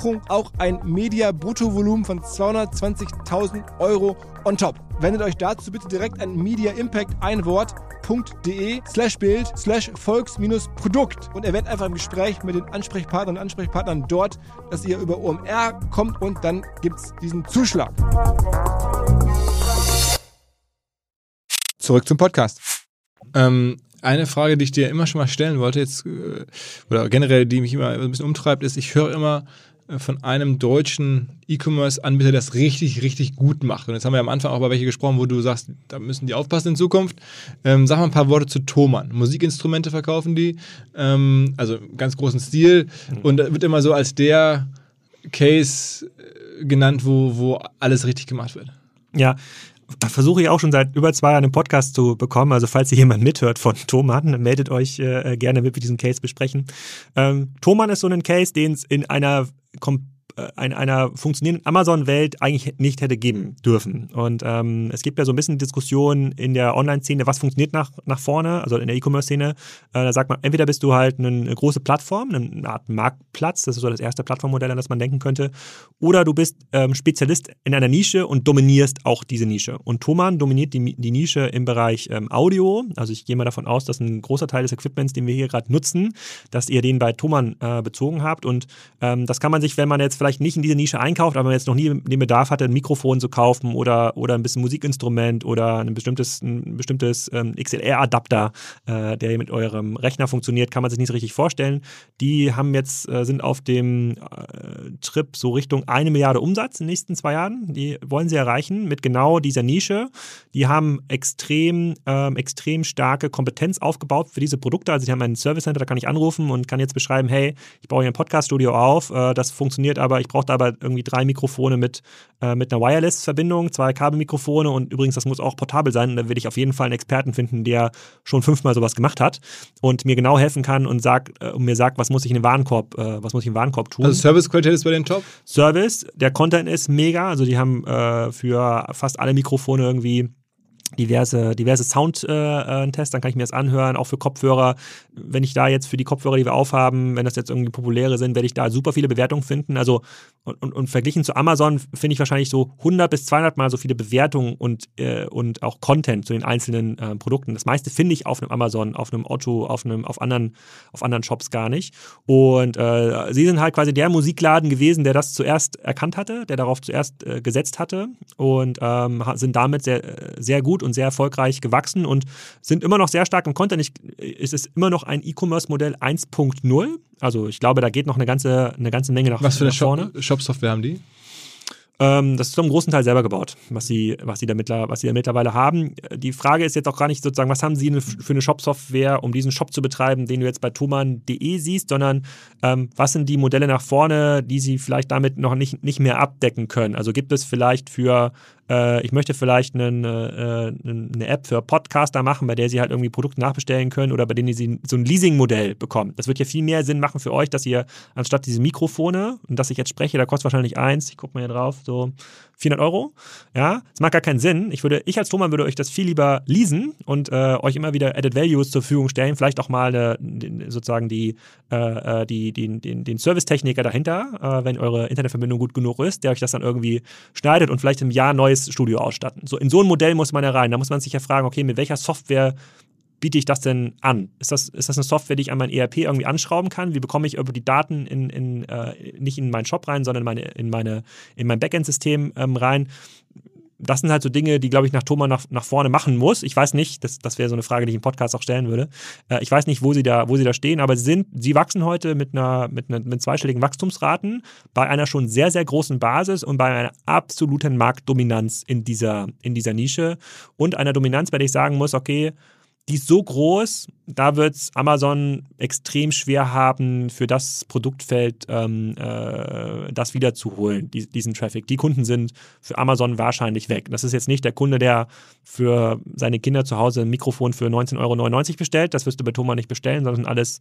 [0.29, 4.75] auch ein Media-Bruttovolumen von 220.000 Euro on top.
[4.99, 7.75] Wendet euch dazu bitte direkt an Media Impact ein Wort
[8.45, 14.05] de slash Bild slash Volks-Produkt und erwähnt einfach im Gespräch mit den Ansprechpartnern und Ansprechpartnern
[14.07, 14.37] dort,
[14.69, 17.91] dass ihr über OMR kommt und dann gibt es diesen Zuschlag.
[21.77, 22.59] Zurück zum Podcast.
[23.33, 26.45] Ähm, eine Frage, die ich dir immer schon mal stellen wollte, jetzt, äh,
[26.89, 29.45] oder generell, die mich immer ein bisschen umtreibt, ist, ich höre immer,
[29.99, 33.87] von einem deutschen E-Commerce-Anbieter, das richtig, richtig gut macht.
[33.87, 36.27] Und jetzt haben wir am Anfang auch über welche gesprochen, wo du sagst, da müssen
[36.27, 37.17] die aufpassen in Zukunft.
[37.63, 39.09] Ähm, sag mal ein paar Worte zu Thomann.
[39.13, 40.57] Musikinstrumente verkaufen die,
[40.95, 42.87] ähm, also ganz großen Stil.
[43.09, 43.17] Mhm.
[43.23, 44.67] Und wird immer so als der
[45.31, 48.71] Case äh, genannt, wo, wo alles richtig gemacht wird.
[49.15, 49.35] Ja,
[50.07, 52.51] versuche ich auch schon seit über zwei Jahren einen Podcast zu bekommen.
[52.51, 56.21] Also falls ihr jemand mithört von Thomann, meldet euch äh, gerne, damit wir diesen Case
[56.21, 56.65] besprechen.
[57.15, 59.47] Ähm, Thomann ist so ein Case, den es in einer
[59.79, 64.09] kom äh, in einer funktionierenden Amazon-Welt eigentlich nicht hätte geben dürfen.
[64.13, 67.91] Und ähm, es gibt ja so ein bisschen Diskussionen in der Online-Szene, was funktioniert nach,
[68.05, 69.49] nach vorne, also in der E-Commerce-Szene.
[69.49, 69.53] Äh,
[69.93, 73.81] da sagt man, entweder bist du halt eine große Plattform, eine Art Marktplatz, das ist
[73.81, 75.51] so das erste Plattformmodell, an das man denken könnte,
[75.99, 79.77] oder du bist ähm, Spezialist in einer Nische und dominierst auch diese Nische.
[79.83, 82.83] Und Thomann dominiert die, die Nische im Bereich ähm, Audio.
[82.95, 85.47] Also ich gehe mal davon aus, dass ein großer Teil des Equipments, den wir hier
[85.47, 86.13] gerade nutzen,
[86.49, 88.45] dass ihr den bei Thomann äh, bezogen habt.
[88.45, 88.67] Und
[89.01, 91.45] ähm, das kann man sich, wenn man jetzt vielleicht nicht in diese Nische einkauft, aber
[91.45, 94.61] man jetzt noch nie den Bedarf hatte, ein Mikrofon zu kaufen oder, oder ein bisschen
[94.61, 98.51] Musikinstrument oder ein bestimmtes, ein bestimmtes ähm, XLR-Adapter,
[98.85, 101.81] äh, der mit eurem Rechner funktioniert, kann man sich nicht so richtig vorstellen.
[102.21, 106.85] Die haben jetzt, äh, sind auf dem äh, Trip so Richtung eine Milliarde Umsatz in
[106.85, 107.73] den nächsten zwei Jahren.
[107.73, 110.09] Die wollen sie erreichen mit genau dieser Nische.
[110.53, 114.93] Die haben extrem, ähm, extrem starke Kompetenz aufgebaut für diese Produkte.
[114.93, 117.55] Also sie haben ein Service Center, da kann ich anrufen und kann jetzt beschreiben, hey,
[117.81, 121.23] ich baue hier ein Podcast-Studio auf, äh, das funktioniert aber, ich brauche aber irgendwie drei
[121.23, 122.01] Mikrofone mit,
[122.41, 126.11] äh, mit einer Wireless-Verbindung, zwei Kabelmikrofone und übrigens, das muss auch portabel sein.
[126.11, 127.91] Und da will ich auf jeden Fall einen Experten finden, der
[128.23, 129.39] schon fünfmal sowas gemacht hat
[129.81, 132.35] und mir genau helfen kann und, sagt, äh, und mir sagt, was muss ich in
[132.35, 134.05] den Warenkorb, äh, was muss ich im Warenkorb tun.
[134.05, 135.23] Also Service-Qualität ist bei den Top?
[135.45, 137.29] Service, der Content ist mega.
[137.29, 140.29] Also die haben äh, für fast alle Mikrofone irgendwie
[140.97, 144.75] diverse, diverse Soundtests, äh, äh dann kann ich mir das anhören, auch für Kopfhörer.
[145.13, 148.17] Wenn ich da jetzt für die Kopfhörer, die wir aufhaben, wenn das jetzt irgendwie populäre
[148.17, 149.77] sind, werde ich da super viele Bewertungen finden.
[149.77, 150.01] Also
[150.43, 153.77] und, und, und verglichen zu Amazon finde ich wahrscheinlich so 100 bis 200 Mal so
[153.77, 157.53] viele Bewertungen und, äh, und auch Content zu den einzelnen äh, Produkten.
[157.53, 160.55] Das meiste finde ich auf einem Amazon, auf einem Otto, auf einem, auf anderen,
[160.93, 161.93] auf anderen Shops gar nicht.
[162.25, 166.57] Und äh, sie sind halt quasi der Musikladen gewesen, der das zuerst erkannt hatte, der
[166.57, 170.01] darauf zuerst äh, gesetzt hatte und ähm, sind damit sehr,
[170.37, 172.25] sehr gut und sehr erfolgreich gewachsen und
[172.61, 173.81] sind immer noch sehr stark im Content.
[173.81, 173.91] Ich,
[174.39, 178.73] es ist immer noch ein E-Commerce-Modell 1.0 also ich glaube, da geht noch eine ganze,
[178.77, 180.11] eine ganze Menge nach, Was für eine vorne.
[180.19, 180.99] Shop-Software haben die?
[181.99, 184.55] Ähm, das ist zum großen Teil selber gebaut, was sie, was sie, da,
[184.89, 185.93] was sie da mittlerweile haben.
[186.15, 189.31] Die Frage ist jetzt auch gar nicht sozusagen, was haben sie für eine Shop-Software, um
[189.31, 192.23] diesen Shop zu betreiben, den du jetzt bei thoman.de siehst, sondern
[192.63, 196.19] ähm, was sind die Modelle nach vorne, die sie vielleicht damit noch nicht, nicht mehr
[196.19, 196.95] abdecken können.
[196.95, 198.33] Also gibt es vielleicht für
[198.71, 202.91] äh, ich möchte vielleicht einen, äh, eine App für Podcaster machen, bei der sie halt
[202.91, 206.13] irgendwie Produkte nachbestellen können oder bei denen sie so ein Leasing-Modell bekommen.
[206.15, 209.59] Das wird ja viel mehr Sinn machen für euch, dass ihr anstatt diese Mikrofone, und
[209.59, 212.11] dass ich jetzt spreche, da kostet wahrscheinlich eins, ich gucke mal hier drauf, so
[212.61, 213.13] 400 Euro.
[213.55, 214.71] Ja, das macht gar keinen Sinn.
[214.71, 217.93] Ich würde, ich als Thomas würde euch das viel lieber leasen und äh, euch immer
[217.93, 219.35] wieder Added Values zur Verfügung stellen.
[219.35, 220.17] Vielleicht auch mal eine,
[220.69, 221.35] sozusagen die,
[221.71, 226.23] äh, äh, die, die, den, den Servicetechniker dahinter, äh, wenn eure Internetverbindung gut genug ist,
[226.23, 227.01] der euch das dann irgendwie
[227.33, 229.47] schneidet und vielleicht im Jahr neues Studio ausstatten.
[229.47, 230.69] So, in so ein Modell muss man ja rein.
[230.69, 232.53] Da muss man sich ja fragen, okay, mit welcher Software
[233.21, 234.29] biete ich das denn an?
[234.39, 236.93] Ist das, ist das eine Software, die ich an mein ERP irgendwie anschrauben kann?
[236.93, 240.21] Wie bekomme ich über die Daten in, in, äh, nicht in meinen Shop rein, sondern
[240.21, 241.03] in, meine, in, meine,
[241.37, 242.89] in mein Backend-System ähm, rein?
[243.81, 246.43] das sind halt so Dinge, die, glaube ich, nach Thomas nach, nach vorne machen muss.
[246.43, 248.67] Ich weiß nicht, das, das wäre so eine Frage, die ich im Podcast auch stellen
[248.67, 248.89] würde.
[249.29, 251.55] Äh, ich weiß nicht, wo sie da, wo sie da stehen, aber sie sind, sie
[251.55, 254.43] wachsen heute mit einer, mit einer, mit zweistelligen Wachstumsraten
[254.73, 259.55] bei einer schon sehr, sehr großen Basis und bei einer absoluten Marktdominanz in dieser, in
[259.55, 260.17] dieser Nische
[260.57, 262.33] und einer Dominanz, bei der ich sagen muss, okay,
[262.89, 268.95] die ist so groß, da wird es Amazon extrem schwer haben, für das Produktfeld ähm,
[268.97, 271.67] äh, das wiederzuholen, die, diesen Traffic.
[271.67, 273.89] Die Kunden sind für Amazon wahrscheinlich weg.
[273.89, 275.07] Das ist jetzt nicht der Kunde, der
[275.43, 278.93] für seine Kinder zu Hause ein Mikrofon für 19,99 Euro bestellt.
[278.93, 280.59] Das wirst du bei Thomas nicht bestellen, sondern alles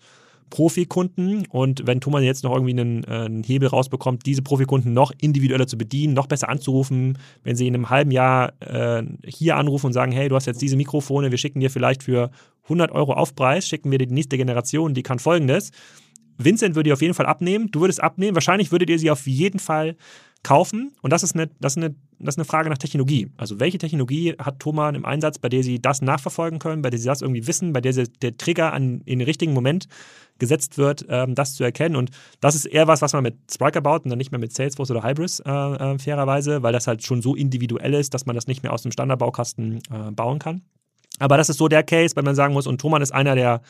[0.49, 1.47] Profikunden.
[1.47, 5.67] Und wenn Thomas jetzt noch irgendwie einen, äh, einen, Hebel rausbekommt, diese Profikunden noch individueller
[5.67, 9.93] zu bedienen, noch besser anzurufen, wenn sie in einem halben Jahr äh, hier anrufen und
[9.93, 12.31] sagen, hey, du hast jetzt diese Mikrofone, wir schicken dir vielleicht für
[12.65, 15.71] 100 Euro Aufpreis, schicken wir dir die nächste Generation, die kann folgendes.
[16.39, 19.27] Vincent würde die auf jeden Fall abnehmen, du würdest abnehmen, wahrscheinlich würdet ihr sie auf
[19.27, 19.97] jeden Fall
[20.43, 20.93] kaufen.
[21.03, 23.31] Und das ist eine, das ist eine, das ist eine Frage nach Technologie.
[23.37, 26.99] Also welche Technologie hat Thomann im Einsatz, bei der sie das nachverfolgen können, bei der
[26.99, 29.87] sie das irgendwie wissen, bei der sie, der Trigger an, in den richtigen Moment
[30.39, 31.97] gesetzt wird, ähm, das zu erkennen.
[31.97, 32.11] Und
[32.41, 34.91] das ist eher was, was man mit Spriker baut und dann nicht mehr mit Salesforce
[34.91, 38.47] oder Hybris äh, äh, fairerweise, weil das halt schon so individuell ist, dass man das
[38.47, 40.63] nicht mehr aus dem Standardbaukasten äh, bauen kann.
[41.19, 43.61] Aber das ist so der Case, weil man sagen muss, und Thomann ist einer der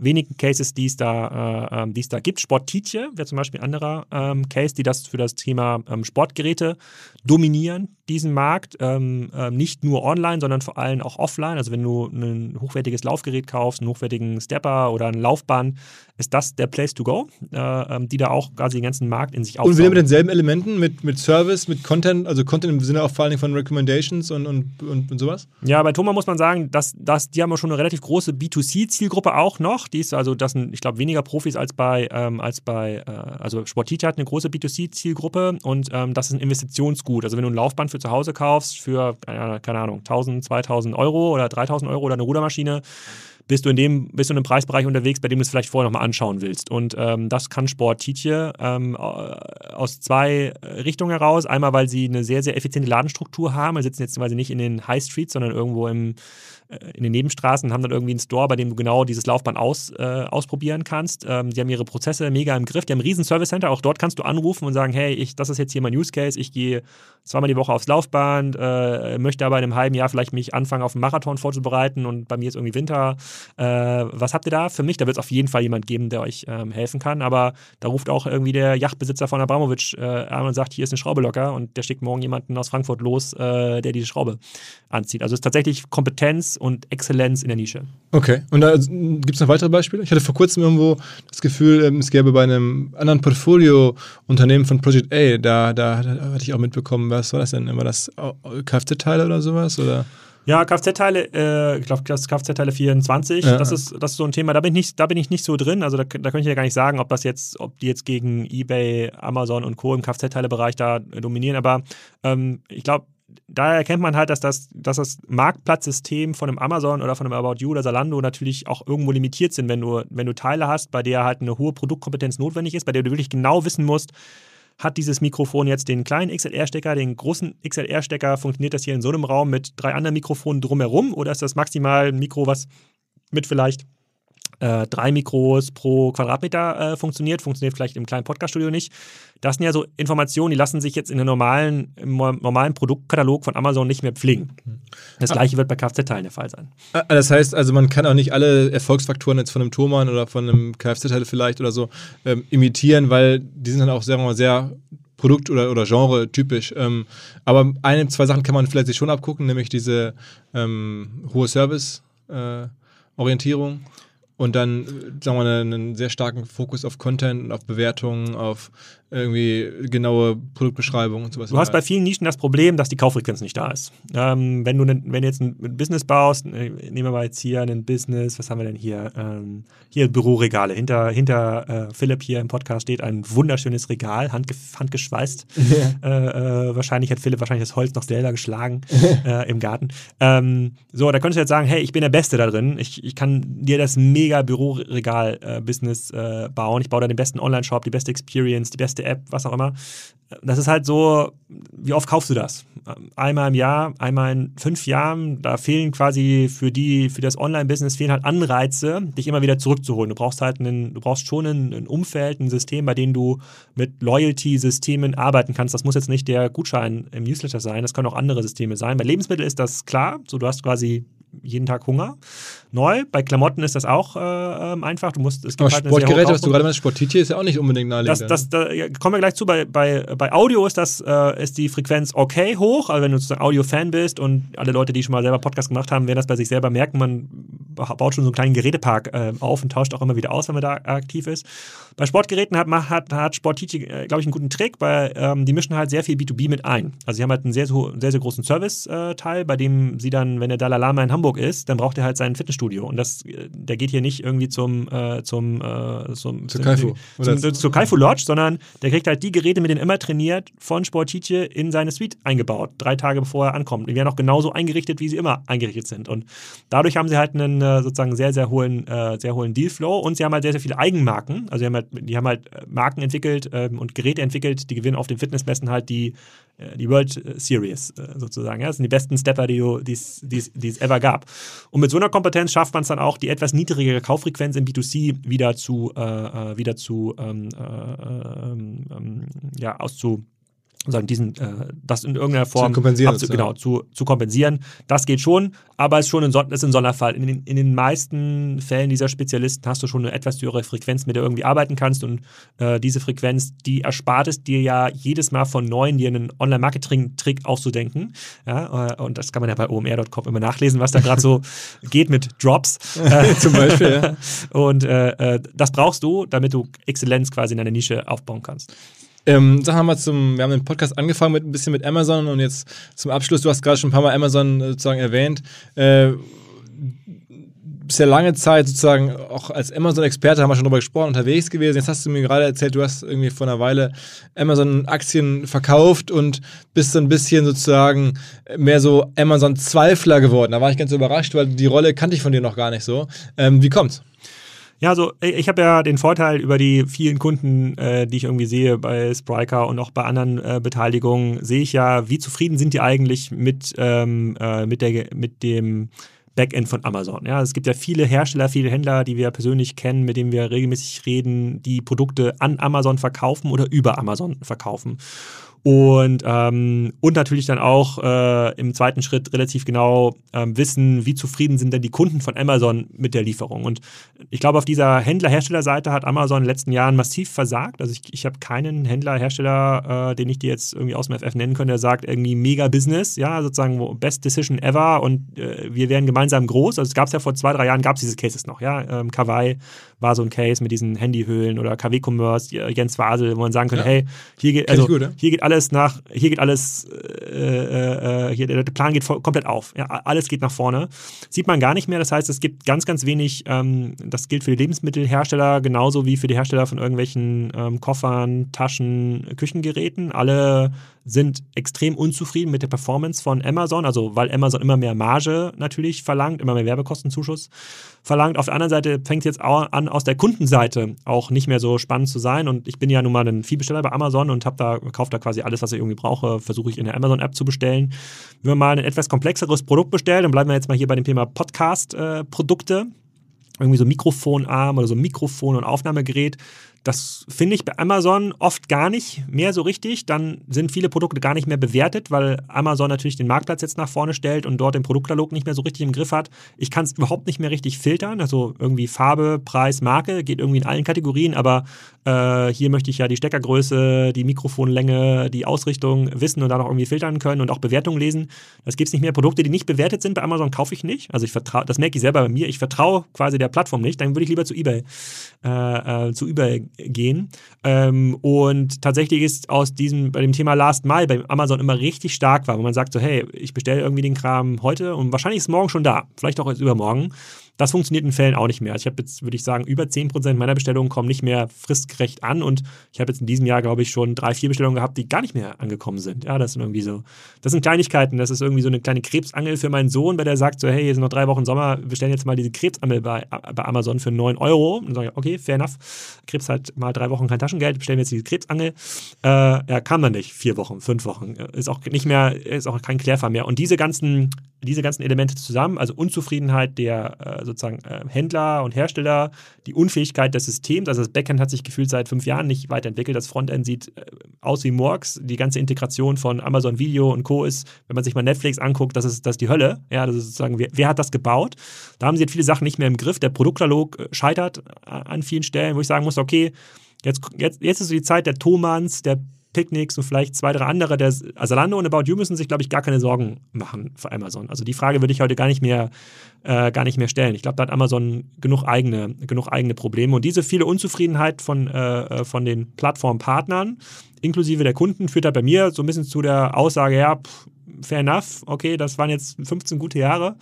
[0.00, 2.40] wenigen Cases, die es da, äh, ähm, die es da gibt.
[2.40, 6.76] Sporttietje wäre zum Beispiel ein anderer ähm, Case, die das für das Thema ähm, Sportgeräte
[7.24, 8.76] dominieren, diesen Markt.
[8.80, 11.58] Ähm, ähm, nicht nur online, sondern vor allem auch offline.
[11.58, 15.78] Also wenn du ein hochwertiges Laufgerät kaufst, einen hochwertigen Stepper oder ein Laufband,
[16.20, 19.34] ist das der Place to go, äh, ähm, die da auch quasi den ganzen Markt
[19.34, 19.72] in sich aufbauen.
[19.72, 23.10] Und wieder mit denselben Elementen, mit, mit Service, mit Content, also Content im Sinne auch
[23.10, 25.48] vor allem von Recommendations und, und, und, und sowas?
[25.62, 29.34] Ja, bei Thomas muss man sagen, dass, dass die haben schon eine relativ große B2C-Zielgruppe
[29.34, 29.88] auch noch.
[29.92, 33.66] Ist also, das sind, ich glaube, weniger Profis als bei, ähm, als bei äh, also
[33.66, 37.24] Sportita hat eine große B2C-Zielgruppe und ähm, das ist ein Investitionsgut.
[37.24, 40.94] Also wenn du ein Laufband für zu Hause kaufst für, äh, keine Ahnung, 1000, 2000
[40.94, 42.82] Euro oder 3000 Euro oder eine Rudermaschine,
[43.50, 45.70] bist du in dem, bist du in einem Preisbereich unterwegs, bei dem du es vielleicht
[45.70, 46.70] vorher nochmal anschauen willst.
[46.70, 51.46] Und ähm, das kann Sport Tietje ähm, aus zwei Richtungen heraus.
[51.46, 53.74] Einmal, weil sie eine sehr, sehr effiziente Ladenstruktur haben.
[53.74, 56.14] Wir sitzen jetzt quasi nicht in den High Streets, sondern irgendwo im
[56.94, 59.90] in den Nebenstraßen haben dann irgendwie einen Store, bei dem du genau dieses Laufband aus,
[59.98, 61.26] äh, ausprobieren kannst.
[61.28, 62.84] Ähm, die haben ihre Prozesse mega im Griff.
[62.84, 63.70] Die haben ein riesen Service Center.
[63.70, 66.12] Auch dort kannst du anrufen und sagen, hey, ich, das ist jetzt hier mein Use
[66.12, 66.38] Case.
[66.38, 66.82] Ich gehe
[67.24, 70.82] zweimal die Woche aufs Laufband, äh, möchte aber in einem halben Jahr vielleicht mich anfangen,
[70.82, 73.16] auf einen Marathon vorzubereiten und bei mir ist irgendwie Winter.
[73.56, 74.96] Äh, was habt ihr da für mich?
[74.96, 77.22] Da wird es auf jeden Fall jemand geben, der euch ähm, helfen kann.
[77.22, 80.92] Aber da ruft auch irgendwie der Yachtbesitzer von Abramowitsch äh, an und sagt, hier ist
[80.92, 84.38] eine Schraube locker und der schickt morgen jemanden aus Frankfurt los, äh, der diese Schraube
[84.88, 85.22] anzieht.
[85.22, 87.82] Also es ist tatsächlich Kompetenz und Exzellenz in der Nische.
[88.12, 88.42] Okay.
[88.50, 90.02] Und da gibt es noch weitere Beispiele?
[90.02, 90.96] Ich hatte vor kurzem irgendwo
[91.30, 96.32] das Gefühl, ähm, es gäbe bei einem anderen Portfolio-Unternehmen von Project A, da, da, da,
[96.32, 97.66] hatte ich auch mitbekommen, was war das denn?
[97.76, 98.10] War das
[98.64, 99.78] Kfz-Teile oder sowas?
[99.78, 100.04] Oder?
[100.46, 103.56] Ja, Kfz-Teile, äh, ich glaube, Kfz-Teile 24, ja.
[103.56, 105.44] das, ist, das ist so ein Thema, da bin ich nicht, da bin ich nicht
[105.44, 105.82] so drin.
[105.82, 108.04] Also da, da könnte ich ja gar nicht sagen, ob das jetzt, ob die jetzt
[108.04, 109.94] gegen Ebay, Amazon und Co.
[109.94, 111.56] im Kfz-Teile-Bereich da dominieren.
[111.56, 111.82] Aber
[112.22, 113.06] ähm, ich glaube,
[113.48, 117.32] da erkennt man halt, dass das, dass das Marktplatzsystem von einem Amazon oder von einem
[117.32, 120.90] About You oder Zalando natürlich auch irgendwo limitiert sind, wenn du, wenn du Teile hast,
[120.90, 124.12] bei der halt eine hohe Produktkompetenz notwendig ist, bei der du wirklich genau wissen musst,
[124.78, 129.10] hat dieses Mikrofon jetzt den kleinen XLR-Stecker, den großen XLR-Stecker, funktioniert das hier in so
[129.10, 132.66] einem Raum mit drei anderen Mikrofonen drumherum oder ist das maximal ein Mikro, was
[133.30, 133.86] mit vielleicht
[134.60, 138.92] äh, drei Mikros pro Quadratmeter äh, funktioniert, funktioniert vielleicht im kleinen Podcaststudio nicht.
[139.40, 143.44] Das sind ja so Informationen, die lassen sich jetzt in einem normalen, im normalen Produktkatalog
[143.44, 144.50] von Amazon nicht mehr pflegen.
[145.18, 146.68] Das gleiche wird bei Kfz-Teilen der Fall sein.
[146.92, 150.26] Ah, das heißt also, man kann auch nicht alle Erfolgsfaktoren jetzt von einem Thomann oder
[150.26, 151.88] von einem Kfz-Teil vielleicht oder so
[152.26, 154.72] ähm, imitieren, weil die sind dann auch sehr, sehr
[155.16, 156.74] Produkt- oder, oder Genre-typisch.
[156.76, 157.06] Ähm,
[157.44, 160.14] aber eine, zwei Sachen kann man vielleicht sich schon abgucken, nämlich diese
[160.52, 163.72] ähm, hohe Service-Orientierung.
[163.72, 163.78] Äh,
[164.40, 164.86] und dann,
[165.22, 168.70] sagen wir mal, einen sehr starken Fokus auf Content, auf Bewertungen, auf
[169.10, 171.50] irgendwie genaue Produktbeschreibungen und sowas.
[171.50, 173.92] Du hast bei vielen Nischen das Problem, dass die Kauffrequenz nicht da ist.
[174.14, 177.40] Ähm, wenn du ne, wenn du jetzt ein Business baust, äh, nehmen wir mal jetzt
[177.40, 179.12] hier ein Business, was haben wir denn hier?
[179.16, 180.72] Ähm, hier Büroregale.
[180.74, 185.46] Hinter, hinter äh, Philipp hier im Podcast steht ein wunderschönes Regal, handge handgeschweißt.
[185.70, 185.92] Ja.
[186.02, 188.80] Äh, äh, wahrscheinlich hat Philipp wahrscheinlich das Holz noch selber geschlagen
[189.24, 189.88] äh, im Garten.
[190.18, 192.76] Ähm, so, da könntest du jetzt sagen, hey, ich bin der Beste da drin.
[192.78, 196.82] Ich, ich kann dir das mega Büroregal-Business äh, bauen.
[196.82, 199.52] Ich baue da den besten Online-Shop, die beste Experience, die beste beste App, was auch
[199.52, 199.72] immer.
[200.42, 201.32] Das ist halt so,
[201.72, 202.64] wie oft kaufst du das?
[203.16, 205.42] Einmal im Jahr, einmal in fünf Jahren.
[205.42, 210.08] Da fehlen quasi für die, für das Online-Business fehlen halt Anreize, dich immer wieder zurückzuholen.
[210.08, 213.38] Du brauchst halt einen, du brauchst schon ein, ein Umfeld, ein System, bei dem du
[213.74, 215.74] mit Loyalty-Systemen arbeiten kannst.
[215.74, 218.98] Das muss jetzt nicht der Gutschein im Newsletter sein, das können auch andere Systeme sein.
[218.98, 220.20] Bei Lebensmitteln ist das klar.
[220.28, 221.06] So, du hast quasi
[221.42, 222.16] jeden Tag Hunger.
[222.72, 223.04] Neu.
[223.10, 224.20] Bei Klamotten ist das auch äh,
[224.72, 225.12] ähm, einfach.
[225.12, 227.42] Du musst, es gibt Aber halt Sportgeräte, was du gerade meinst, Sportitier ist ja auch
[227.42, 228.20] nicht unbedingt naheliegend.
[228.22, 229.46] Das, das, da ja, kommen wir gleich zu.
[229.46, 232.90] Bei, bei, bei Audio ist, das, äh, ist die Frequenz okay hoch.
[232.90, 235.90] Also wenn du sozusagen Audio-Fan bist und alle Leute, die schon mal selber Podcast gemacht
[235.90, 236.98] haben, werden das bei sich selber merken.
[236.98, 237.28] Man
[237.74, 240.54] baut schon so einen kleinen Gerätepark äh, auf und tauscht auch immer wieder aus, wenn
[240.54, 241.46] man da aktiv ist.
[241.96, 245.52] Bei Sportgeräten hat, hat, hat Sportitier, äh, glaube ich, einen guten Trick, weil ähm, die
[245.52, 246.92] mischen halt sehr viel B2B mit ein.
[247.06, 250.48] Also sie haben halt einen sehr, sehr, sehr großen Service-Teil, bei dem sie dann, wenn
[250.48, 252.86] der Dalai Lama in Hamburg ist, dann braucht er halt sein Fitnessstudio.
[252.86, 256.94] Und das, der geht hier nicht irgendwie zum, äh, zum, äh, zum, zu Kaifu.
[257.20, 260.50] Zum, zum, zur Kaifu Lodge, sondern der kriegt halt die Geräte, mit denen immer trainiert,
[260.58, 263.88] von Sportice in seine Suite eingebaut, drei Tage bevor er ankommt.
[263.88, 266.08] Die werden auch genauso eingerichtet, wie sie immer eingerichtet sind.
[266.08, 266.24] Und
[266.68, 270.16] dadurch haben sie halt einen äh, sozusagen sehr, sehr hohen, äh, sehr hohen Dealflow und
[270.16, 271.46] sie haben halt sehr, sehr viele Eigenmarken.
[271.50, 274.96] Also die haben halt, die haben halt Marken entwickelt ähm, und Geräte entwickelt, die gewinnen
[274.96, 276.14] auf den Fitnessmessen halt die
[276.60, 278.60] äh, die World Series äh, sozusagen.
[278.60, 278.68] Ja?
[278.68, 280.22] Das sind die besten Stepper, die es
[280.80, 281.26] ever gab.
[281.70, 284.64] Und mit so einer Kompetenz schafft man es dann auch, die etwas niedrigere Kauffrequenz im
[284.64, 289.26] B2C wieder zu, äh, äh wieder zu ähm, äh, ähm, ähm,
[289.58, 290.24] ja, auszu
[290.86, 294.60] sagen, diesen, äh, das in irgendeiner Form zu kompensieren, abzu, genau, zu, zu kompensieren.
[294.86, 297.14] Das geht schon, aber es ist schon ein, ist ein Sonderfall.
[297.14, 301.06] In den, in den meisten Fällen dieser Spezialisten hast du schon eine etwas höhere Frequenz,
[301.06, 302.22] mit der du irgendwie arbeiten kannst und
[302.58, 307.44] äh, diese Frequenz, die erspart es dir ja jedes Mal von Neuen, dir einen Online-Marketing-Trick
[307.44, 308.14] auszudenken.
[308.46, 311.42] Ja, äh, und das kann man ja bei omr.com immer nachlesen, was da gerade so
[311.90, 312.78] geht mit Drops.
[313.38, 314.16] Zum Beispiel, ja.
[314.58, 318.74] Und äh, äh, das brauchst du, damit du Exzellenz quasi in deiner Nische aufbauen kannst.
[319.30, 322.40] Ähm, wir mal zum, wir haben den Podcast angefangen mit ein bisschen mit Amazon und
[322.40, 325.42] jetzt zum Abschluss, du hast gerade schon ein paar Mal Amazon sozusagen erwähnt.
[325.76, 326.12] Äh,
[327.86, 331.76] bist ja lange Zeit sozusagen auch als Amazon-Experte, haben wir schon darüber gesprochen, unterwegs gewesen.
[331.76, 333.92] Jetzt hast du mir gerade erzählt, du hast irgendwie vor einer Weile
[334.34, 336.40] Amazon-Aktien verkauft und
[336.74, 338.14] bist so ein bisschen sozusagen
[338.56, 340.52] mehr so Amazon-Zweifler geworden.
[340.52, 342.84] Da war ich ganz überrascht, weil die Rolle kannte ich von dir noch gar nicht
[342.84, 343.06] so.
[343.36, 344.02] Ähm, wie kommt's?
[344.80, 348.46] Ja, also ich habe ja den Vorteil über die vielen Kunden, äh, die ich irgendwie
[348.46, 352.72] sehe bei Spryker und auch bei anderen äh, Beteiligungen, sehe ich ja, wie zufrieden sind
[352.72, 355.90] die eigentlich mit, ähm, äh, mit, der, mit dem
[356.34, 357.26] Backend von Amazon.
[357.26, 360.50] Ja, es gibt ja viele Hersteller, viele Händler, die wir persönlich kennen, mit denen wir
[360.50, 364.96] regelmäßig reden, die Produkte an Amazon verkaufen oder über Amazon verkaufen.
[365.62, 371.14] Und, ähm, und natürlich dann auch äh, im zweiten Schritt relativ genau ähm, wissen, wie
[371.14, 373.64] zufrieden sind denn die Kunden von Amazon mit der Lieferung.
[373.64, 373.80] Und
[374.30, 377.82] ich glaube, auf dieser Händler-Hersteller-Seite hat Amazon in den letzten Jahren massiv versagt.
[377.82, 381.34] Also ich, ich habe keinen Händler-Hersteller, äh, den ich dir jetzt irgendwie aus dem FF
[381.34, 385.90] nennen könnte, der sagt irgendwie mega Business, ja, sozusagen best decision ever und äh, wir
[385.90, 386.78] werden gemeinsam groß.
[386.78, 389.00] Also es gab es ja vor zwei, drei Jahren, gab es diese Cases noch, ja.
[389.00, 389.58] Ähm, Kawaii
[390.00, 393.68] war so ein Case mit diesen Handyhöhlen oder KW Commerce, Jens Wasel, wo man sagen
[393.68, 393.90] könnte, ja.
[393.90, 394.04] hey,
[394.38, 395.10] hier geht, also, gut, ja?
[395.16, 399.46] hier geht alles nach, hier geht alles, äh, äh, hier, der Plan geht voll, komplett
[399.46, 399.74] auf.
[399.76, 400.88] Ja, alles geht nach vorne.
[401.28, 401.98] Sieht man gar nicht mehr.
[401.98, 406.16] Das heißt, es gibt ganz, ganz wenig, ähm, das gilt für die Lebensmittelhersteller genauso wie
[406.16, 410.12] für die Hersteller von irgendwelchen ähm, Koffern, Taschen, Küchengeräten.
[410.12, 410.72] Alle
[411.04, 416.02] sind extrem unzufrieden mit der Performance von Amazon, also weil Amazon immer mehr Marge natürlich
[416.02, 417.48] verlangt, immer mehr Werbekostenzuschuss
[418.02, 418.38] verlangt.
[418.38, 421.60] Auf der anderen Seite fängt es jetzt auch an, aus der Kundenseite auch nicht mehr
[421.60, 422.48] so spannend zu sein.
[422.48, 425.18] Und ich bin ja nun mal ein Vielbesteller bei Amazon und habe da, kaufe da
[425.18, 427.92] quasi alles, was ich irgendwie brauche, versuche ich in der Amazon-App zu bestellen.
[428.42, 430.94] Wenn man mal ein etwas komplexeres Produkt bestellt, dann bleiben wir jetzt mal hier bei
[430.94, 432.86] dem Thema Podcast-Produkte.
[432.88, 432.94] Äh,
[433.60, 436.38] irgendwie so Mikrofonarm oder so Mikrofon- und Aufnahmegerät
[436.82, 440.06] das finde ich bei Amazon oft gar nicht mehr so richtig.
[440.06, 443.88] Dann sind viele Produkte gar nicht mehr bewertet, weil Amazon natürlich den Marktplatz jetzt nach
[443.88, 446.30] vorne stellt und dort den Produktkatalog nicht mehr so richtig im Griff hat.
[446.56, 448.22] Ich kann es überhaupt nicht mehr richtig filtern.
[448.22, 451.64] Also irgendwie Farbe, Preis, Marke geht irgendwie in allen Kategorien, aber
[452.06, 456.66] äh, hier möchte ich ja die Steckergröße, die Mikrofonlänge, die Ausrichtung wissen und dann auch
[456.66, 458.30] irgendwie filtern können und auch Bewertungen lesen.
[458.64, 459.12] Das gibt es nicht mehr.
[459.12, 461.12] Produkte, die nicht bewertet sind bei Amazon, kaufe ich nicht.
[461.12, 462.48] Also ich vertraue, das merke ich selber bei mir.
[462.48, 464.00] Ich vertraue quasi der Plattform nicht.
[464.00, 464.82] Dann würde ich lieber zu eBay,
[465.44, 467.28] äh, äh, zu eBay gehen.
[467.64, 472.14] Ähm, und tatsächlich ist aus diesem, bei dem Thema Last Mile bei Amazon immer richtig
[472.14, 475.38] stark war, wo man sagt so, hey, ich bestelle irgendwie den Kram heute und wahrscheinlich
[475.38, 477.12] ist morgen schon da, vielleicht auch jetzt übermorgen.
[477.60, 478.72] Das funktioniert in Fällen auch nicht mehr.
[478.72, 482.24] Also ich habe jetzt, würde ich sagen, über 10% meiner Bestellungen kommen nicht mehr fristgerecht
[482.24, 484.96] an und ich habe jetzt in diesem Jahr, glaube ich, schon drei, vier Bestellungen gehabt,
[484.96, 486.24] die gar nicht mehr angekommen sind.
[486.24, 487.02] Ja, das sind irgendwie so,
[487.42, 488.16] das sind Kleinigkeiten.
[488.16, 490.82] Das ist irgendwie so eine kleine Krebsangel für meinen Sohn, weil der sagt so, hey,
[490.82, 494.10] hier sind noch drei Wochen Sommer, bestellen jetzt mal diese Krebsangel bei, bei Amazon für
[494.10, 494.76] 9 Euro.
[494.76, 495.76] Und dann sage ich, okay, fair enough.
[496.26, 498.72] Krebs halt mal drei Wochen kein Taschengeld, bestellen wir jetzt die Krebsangel.
[499.22, 500.32] Äh, ja, kam dann nicht.
[500.32, 501.34] Vier Wochen, fünf Wochen.
[501.52, 503.46] Ist auch nicht mehr, ist auch kein Klärfall mehr.
[503.46, 504.30] Und diese ganzen,
[504.62, 509.30] diese ganzen Elemente zusammen, also Unzufriedenheit der äh, sozusagen äh, Händler und Hersteller,
[509.66, 513.16] die Unfähigkeit des Systems, also das Backend hat sich gefühlt seit fünf Jahren nicht weiterentwickelt,
[513.16, 514.04] das Frontend sieht äh,
[514.40, 517.44] aus wie Morgs, die ganze Integration von Amazon Video und Co.
[517.44, 519.80] ist, wenn man sich mal Netflix anguckt, das ist, das ist die Hölle.
[519.90, 521.56] Ja, das ist sozusagen, wer, wer hat das gebaut?
[521.98, 523.18] Da haben sie jetzt viele Sachen nicht mehr im Griff.
[523.18, 526.52] Der Produktkatalog äh, scheitert an vielen Stellen, wo ich sagen muss, okay,
[527.04, 529.18] jetzt, jetzt, jetzt ist so die Zeit der Thomans, der
[529.52, 530.96] Picknicks und vielleicht zwei, drei andere.
[530.96, 534.48] Der Zalando und About You müssen sich, glaube ich, gar keine Sorgen machen für Amazon.
[534.48, 535.90] Also die Frage würde ich heute gar nicht mehr,
[536.42, 537.34] äh, gar nicht mehr stellen.
[537.34, 540.16] Ich glaube, da hat Amazon genug eigene, genug eigene Probleme.
[540.16, 543.78] Und diese viele Unzufriedenheit von, äh, äh von den Plattformpartnern,
[544.20, 547.48] inklusive der Kunden, führt halt bei mir so ein bisschen zu der Aussage, ja, pff,
[547.82, 550.36] fair enough, okay, das waren jetzt 15 gute Jahre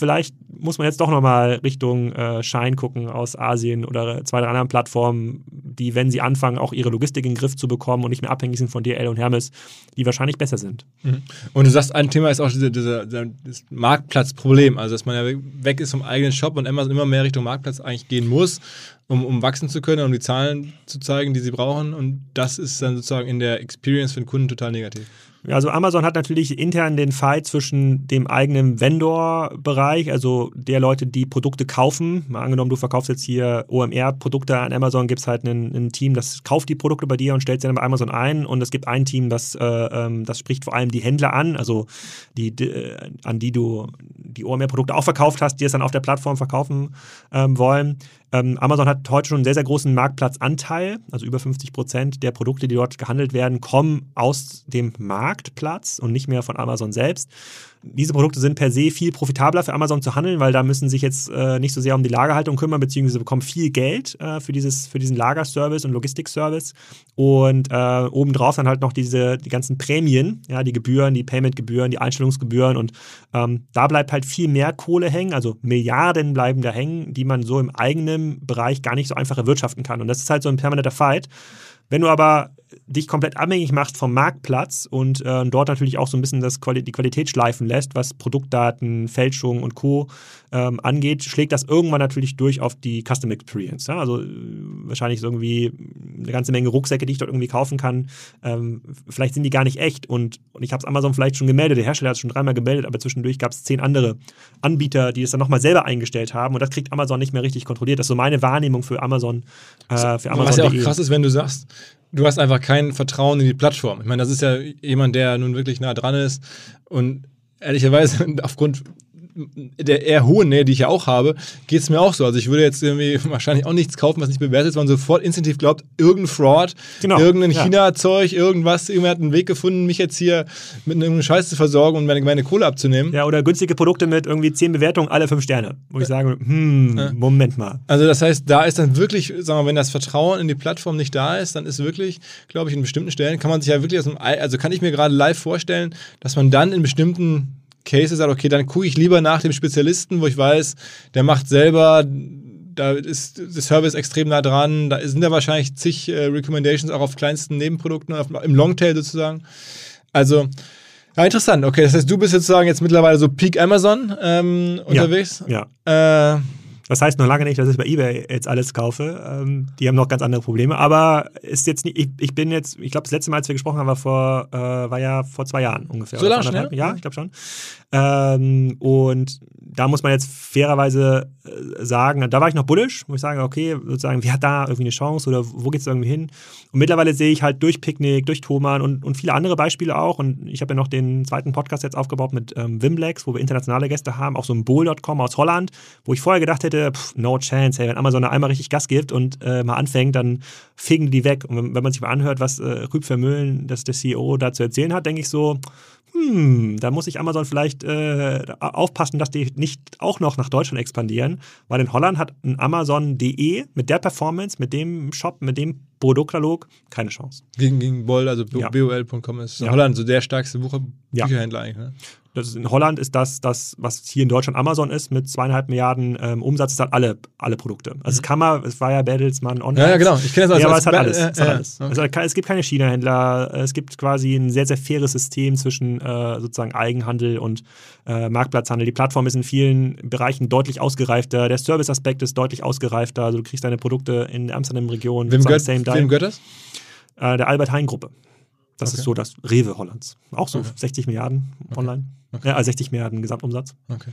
[0.00, 4.48] vielleicht muss man jetzt doch nochmal Richtung äh, Shine gucken aus Asien oder zwei, drei
[4.48, 8.10] anderen Plattformen, die, wenn sie anfangen, auch ihre Logistik in den Griff zu bekommen und
[8.10, 9.50] nicht mehr abhängig sind von DL und Hermes,
[9.96, 10.84] die wahrscheinlich besser sind.
[11.02, 11.22] Mhm.
[11.52, 15.38] Und du sagst, ein Thema ist auch diese, diese, das Marktplatzproblem, also dass man ja
[15.62, 18.60] weg ist vom eigenen Shop und Amazon immer mehr Richtung Marktplatz eigentlich gehen muss,
[19.06, 21.94] um, um wachsen zu können, um die Zahlen zu zeigen, die sie brauchen.
[21.94, 25.06] Und das ist dann sozusagen in der Experience für den Kunden total negativ.
[25.48, 31.24] Also Amazon hat natürlich intern den Fight zwischen dem eigenen Vendor-Bereich, also der Leute, die
[31.24, 32.26] Produkte kaufen.
[32.28, 36.12] Mal angenommen, du verkaufst jetzt hier OMR-Produkte an Amazon, gibt es halt ein, ein, Team,
[36.12, 38.44] das kauft die Produkte bei dir und stellt sie dann bei Amazon ein.
[38.44, 41.56] Und es gibt ein Team, das, äh, ähm, das spricht vor allem die Händler an,
[41.56, 41.86] also
[42.36, 43.86] die, die äh, an die du
[44.16, 46.94] die OMR-Produkte auch verkauft hast, die es dann auf der Plattform verkaufen
[47.32, 47.98] ähm, wollen.
[48.32, 52.30] Ähm, Amazon hat heute schon einen sehr, sehr großen Marktplatzanteil, also über 50 Prozent der
[52.30, 57.30] Produkte, die dort gehandelt werden, kommen aus dem Marktplatz und nicht mehr von Amazon selbst
[57.82, 61.00] diese Produkte sind per se viel profitabler für Amazon zu handeln, weil da müssen sich
[61.00, 64.52] jetzt äh, nicht so sehr um die Lagerhaltung kümmern, beziehungsweise bekommen viel Geld äh, für,
[64.52, 66.74] dieses, für diesen Lagerservice und Logistikservice.
[67.14, 71.90] Und äh, obendrauf dann halt noch diese, die ganzen Prämien, ja, die Gebühren, die Paymentgebühren,
[71.90, 72.76] die Einstellungsgebühren.
[72.76, 72.92] Und
[73.32, 77.42] ähm, da bleibt halt viel mehr Kohle hängen, also Milliarden bleiben da hängen, die man
[77.42, 80.02] so im eigenen Bereich gar nicht so einfach erwirtschaften kann.
[80.02, 81.28] Und das ist halt so ein permanenter Fight.
[81.88, 82.50] Wenn du aber
[82.86, 86.60] dich komplett abhängig machst vom Marktplatz und äh, dort natürlich auch so ein bisschen das
[86.60, 90.08] Quali die Qualität schleifen lässt, was Produktdaten, Fälschung und Co.
[90.52, 93.86] Ähm, angeht, schlägt das irgendwann natürlich durch auf die Custom Experience.
[93.86, 93.98] Ja?
[93.98, 94.26] Also äh,
[94.84, 95.72] wahrscheinlich so irgendwie
[96.18, 98.08] eine ganze Menge Rucksäcke, die ich dort irgendwie kaufen kann.
[98.42, 101.46] Ähm, vielleicht sind die gar nicht echt und, und ich habe es Amazon vielleicht schon
[101.46, 104.16] gemeldet, der Hersteller hat es schon dreimal gemeldet, aber zwischendurch gab es zehn andere
[104.60, 107.64] Anbieter, die es dann nochmal selber eingestellt haben und das kriegt Amazon nicht mehr richtig
[107.64, 107.98] kontrolliert.
[107.98, 109.44] Das ist so meine Wahrnehmung für Amazon.
[109.88, 110.46] Äh, für Amazon.
[110.46, 111.68] Was ja auch krass ist, wenn du sagst,
[112.12, 114.00] du hast einfach kein Vertrauen in die Plattform.
[114.00, 116.42] Ich meine, das ist ja jemand, der nun wirklich nah dran ist
[116.84, 117.24] und
[117.60, 118.82] ehrlicherweise aufgrund
[119.78, 121.34] der eher hohen Nähe, die ich ja auch habe,
[121.66, 122.24] geht es mir auch so.
[122.24, 124.88] Also ich würde jetzt irgendwie wahrscheinlich auch nichts kaufen, was nicht bewertet ist, weil man
[124.88, 127.18] sofort instinktiv glaubt, irgendein Fraud, genau.
[127.18, 127.62] irgendein ja.
[127.62, 130.44] China-Zeug, irgendwas, irgendwer hat einen Weg gefunden, mich jetzt hier
[130.86, 133.12] mit irgendeinem Scheiß zu versorgen und meine, meine Kohle abzunehmen.
[133.12, 135.76] Ja, oder günstige Produkte mit irgendwie zehn Bewertungen, alle fünf Sterne.
[135.90, 137.12] Wo ich sage, hm, ja.
[137.12, 137.80] Moment mal.
[137.86, 140.96] Also das heißt, da ist dann wirklich, sagen wir, wenn das Vertrauen in die Plattform
[140.96, 143.82] nicht da ist, dann ist wirklich, glaube ich, in bestimmten Stellen kann man sich ja
[143.82, 147.59] wirklich aus dem, also kann ich mir gerade live vorstellen, dass man dann in bestimmten
[147.84, 150.74] Case sagt, okay, dann gucke ich lieber nach dem Spezialisten, wo ich weiß,
[151.14, 156.08] der macht selber, da ist der Service extrem nah dran, da sind ja wahrscheinlich zig
[156.08, 159.42] äh, Recommendations auch auf kleinsten Nebenprodukten, auf, im Longtail sozusagen.
[160.12, 160.48] Also,
[161.16, 161.64] ja, interessant.
[161.64, 165.42] Okay, das heißt, du bist sozusagen jetzt mittlerweile so Peak Amazon ähm, unterwegs.
[165.48, 165.66] Ja.
[165.86, 166.36] ja.
[166.36, 166.40] Äh,
[166.90, 169.24] das heißt noch lange nicht, dass ich bei eBay jetzt alles kaufe.
[169.24, 170.76] Ähm, die haben noch ganz andere Probleme.
[170.76, 173.54] Aber ist jetzt nicht, ich, ich bin jetzt, ich glaube, das letzte Mal, als wir
[173.54, 176.18] gesprochen haben, war vor, äh, war ja vor zwei Jahren ungefähr.
[176.18, 176.68] So lange schnell?
[176.72, 177.30] Ja, ich glaube schon.
[177.92, 179.40] Ähm, und
[179.72, 183.42] da muss man jetzt fairerweise äh, sagen, da war ich noch bullish, wo ich sage,
[183.42, 186.30] okay, sozusagen, wer hat da irgendwie eine Chance oder wo geht es irgendwie hin?
[186.72, 190.18] Und mittlerweile sehe ich halt durch Picknick, durch Thoman und, und viele andere Beispiele auch.
[190.18, 193.40] Und ich habe ja noch den zweiten Podcast jetzt aufgebaut mit ähm, Wimblex, wo wir
[193.40, 195.70] internationale Gäste haben, auch so ein Bowl.com aus Holland,
[196.04, 198.88] wo ich vorher gedacht hätte, pff, no chance, hey, wenn Amazon da einmal richtig Gas
[198.88, 200.42] gibt und äh, mal anfängt, dann
[200.74, 201.44] fegen die weg.
[201.46, 204.52] Und wenn, wenn man sich mal anhört, was äh, Rüb Vermöhlen, das der CEO da
[204.52, 205.58] zu erzählen hat, denke ich so,
[206.20, 210.80] hm, da muss ich Amazon vielleicht äh, aufpassen, dass die nicht auch noch nach Deutschland
[210.80, 215.80] expandieren, weil in Holland hat ein Amazon.de mit der Performance, mit dem Shop, mit dem
[216.00, 217.44] Produktkatalog keine Chance.
[217.56, 218.70] Gegen, gegen Boll, also ja.
[218.70, 219.72] bol.com ist in ja.
[219.72, 220.80] Holland so der stärkste Bucher
[221.12, 221.26] ja.
[221.26, 221.76] Bücherhändler eigentlich.
[221.76, 221.94] Ne?
[222.48, 226.18] Ist in Holland ist das, das, was hier in Deutschland Amazon ist, mit zweieinhalb Milliarden
[226.20, 227.92] ähm, Umsatz, ist halt alle, alle Produkte.
[228.02, 229.86] Also es kann mal, es war ja Bertelsmann online.
[229.86, 230.16] Ja, ja, genau.
[230.16, 231.16] Ich kenne das als, ja, aber als es hat alles.
[231.18, 231.80] äh, Es, hat äh, alles.
[231.80, 231.88] okay.
[232.00, 236.40] Also, es gibt keine China-Händler, es gibt quasi ein sehr, sehr faires System zwischen äh,
[236.40, 237.62] sozusagen Eigenhandel und
[238.06, 238.86] äh, Marktplatzhandel.
[238.86, 243.44] Die Plattform ist in vielen Bereichen deutlich ausgereifter, der Service-Aspekt ist deutlich ausgereifter, also du
[243.44, 246.40] kriegst deine Produkte in der Amsterdam-Region, Wem gehört, wem gehört das?
[247.16, 248.10] äh, der Albert Heijn-Gruppe.
[248.78, 248.98] Das Okay.
[249.00, 250.16] ist so das Rewe Hollands.
[250.32, 250.68] Auch so Okay.
[250.74, 252.04] 60 Milliarden online.
[252.44, 253.74] Ja, also 60 Milliarden Gesamtumsatz.
[253.88, 254.12] Okay.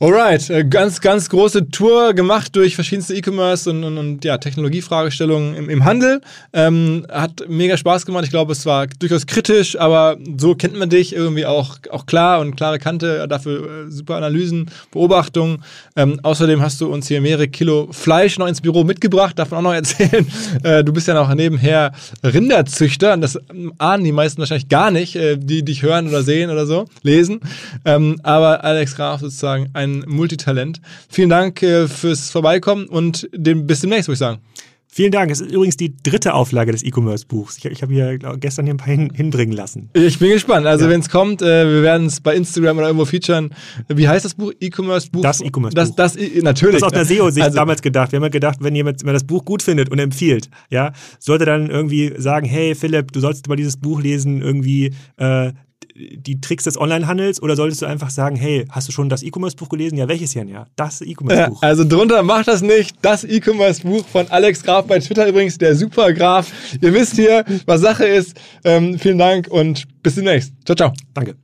[0.00, 5.54] Alright, äh, ganz, ganz große Tour gemacht durch verschiedenste E-Commerce und, und, und ja, Technologiefragestellungen
[5.54, 6.20] im, im Handel.
[6.52, 8.24] Ähm, hat mega Spaß gemacht.
[8.24, 12.40] Ich glaube, es war durchaus kritisch, aber so kennt man dich irgendwie auch, auch klar
[12.40, 13.28] und klare Kante.
[13.28, 15.62] Dafür äh, super Analysen, Beobachtungen.
[15.94, 19.38] Ähm, außerdem hast du uns hier mehrere Kilo Fleisch noch ins Büro mitgebracht.
[19.38, 20.26] Man auch noch erzählen.
[20.64, 21.92] Äh, du bist ja noch nebenher
[22.24, 23.12] Rinderzüchter.
[23.12, 26.50] Und das ähm, ahnen die meisten wahrscheinlich gar nicht, äh, die dich hören oder sehen
[26.50, 27.38] oder so, lesen.
[27.84, 30.80] Ähm, aber Alex Graf sozusagen ein Multitalent.
[31.08, 34.38] Vielen Dank äh, fürs Vorbeikommen und dem, bis demnächst, würde ich sagen.
[34.86, 35.28] Vielen Dank.
[35.32, 37.58] Es ist übrigens die dritte Auflage des E-Commerce-Buchs.
[37.58, 39.90] Ich, ich habe hier glaub, gestern hier ein paar hin, hinbringen lassen.
[39.92, 40.66] Ich bin gespannt.
[40.68, 40.90] Also, Ja.
[40.92, 43.50] wenn es kommt, äh, wir werden es bei Instagram oder irgendwo featuren.
[43.88, 44.52] Wie heißt das Buch?
[44.60, 45.20] E-Commerce-Buch?
[45.22, 45.74] Das E-Commerce-Buch.
[45.96, 46.74] Das, das, I- natürlich.
[46.80, 48.12] Das ist aus der SEO-Sicht Also- damals gedacht.
[48.12, 50.92] Wir haben ja gedacht, wenn jemand wenn man das Buch gut findet und empfiehlt, ja,
[51.18, 55.50] sollte dann irgendwie sagen, hey Philipp, du solltest mal dieses Buch lesen, irgendwie äh,
[55.94, 59.68] die Tricks des Onlinehandels oder solltest du einfach sagen, hey, hast du schon das E-Commerce-Buch
[59.68, 59.96] gelesen?
[59.96, 60.48] Ja, welches denn?
[60.48, 61.62] Ja, das Ja, E-Commerce-Buch.
[61.62, 62.96] also drunter macht das nicht.
[63.02, 66.50] Das E-Commerce-Buch von Alex Graf bei Twitter übrigens, der Supergraf.
[66.80, 68.36] Ihr wisst hier, was Sache ist.
[68.64, 70.52] Ähm, vielen Dank und bis demnächst.
[70.64, 70.92] Ciao, ciao.
[71.14, 71.43] Danke.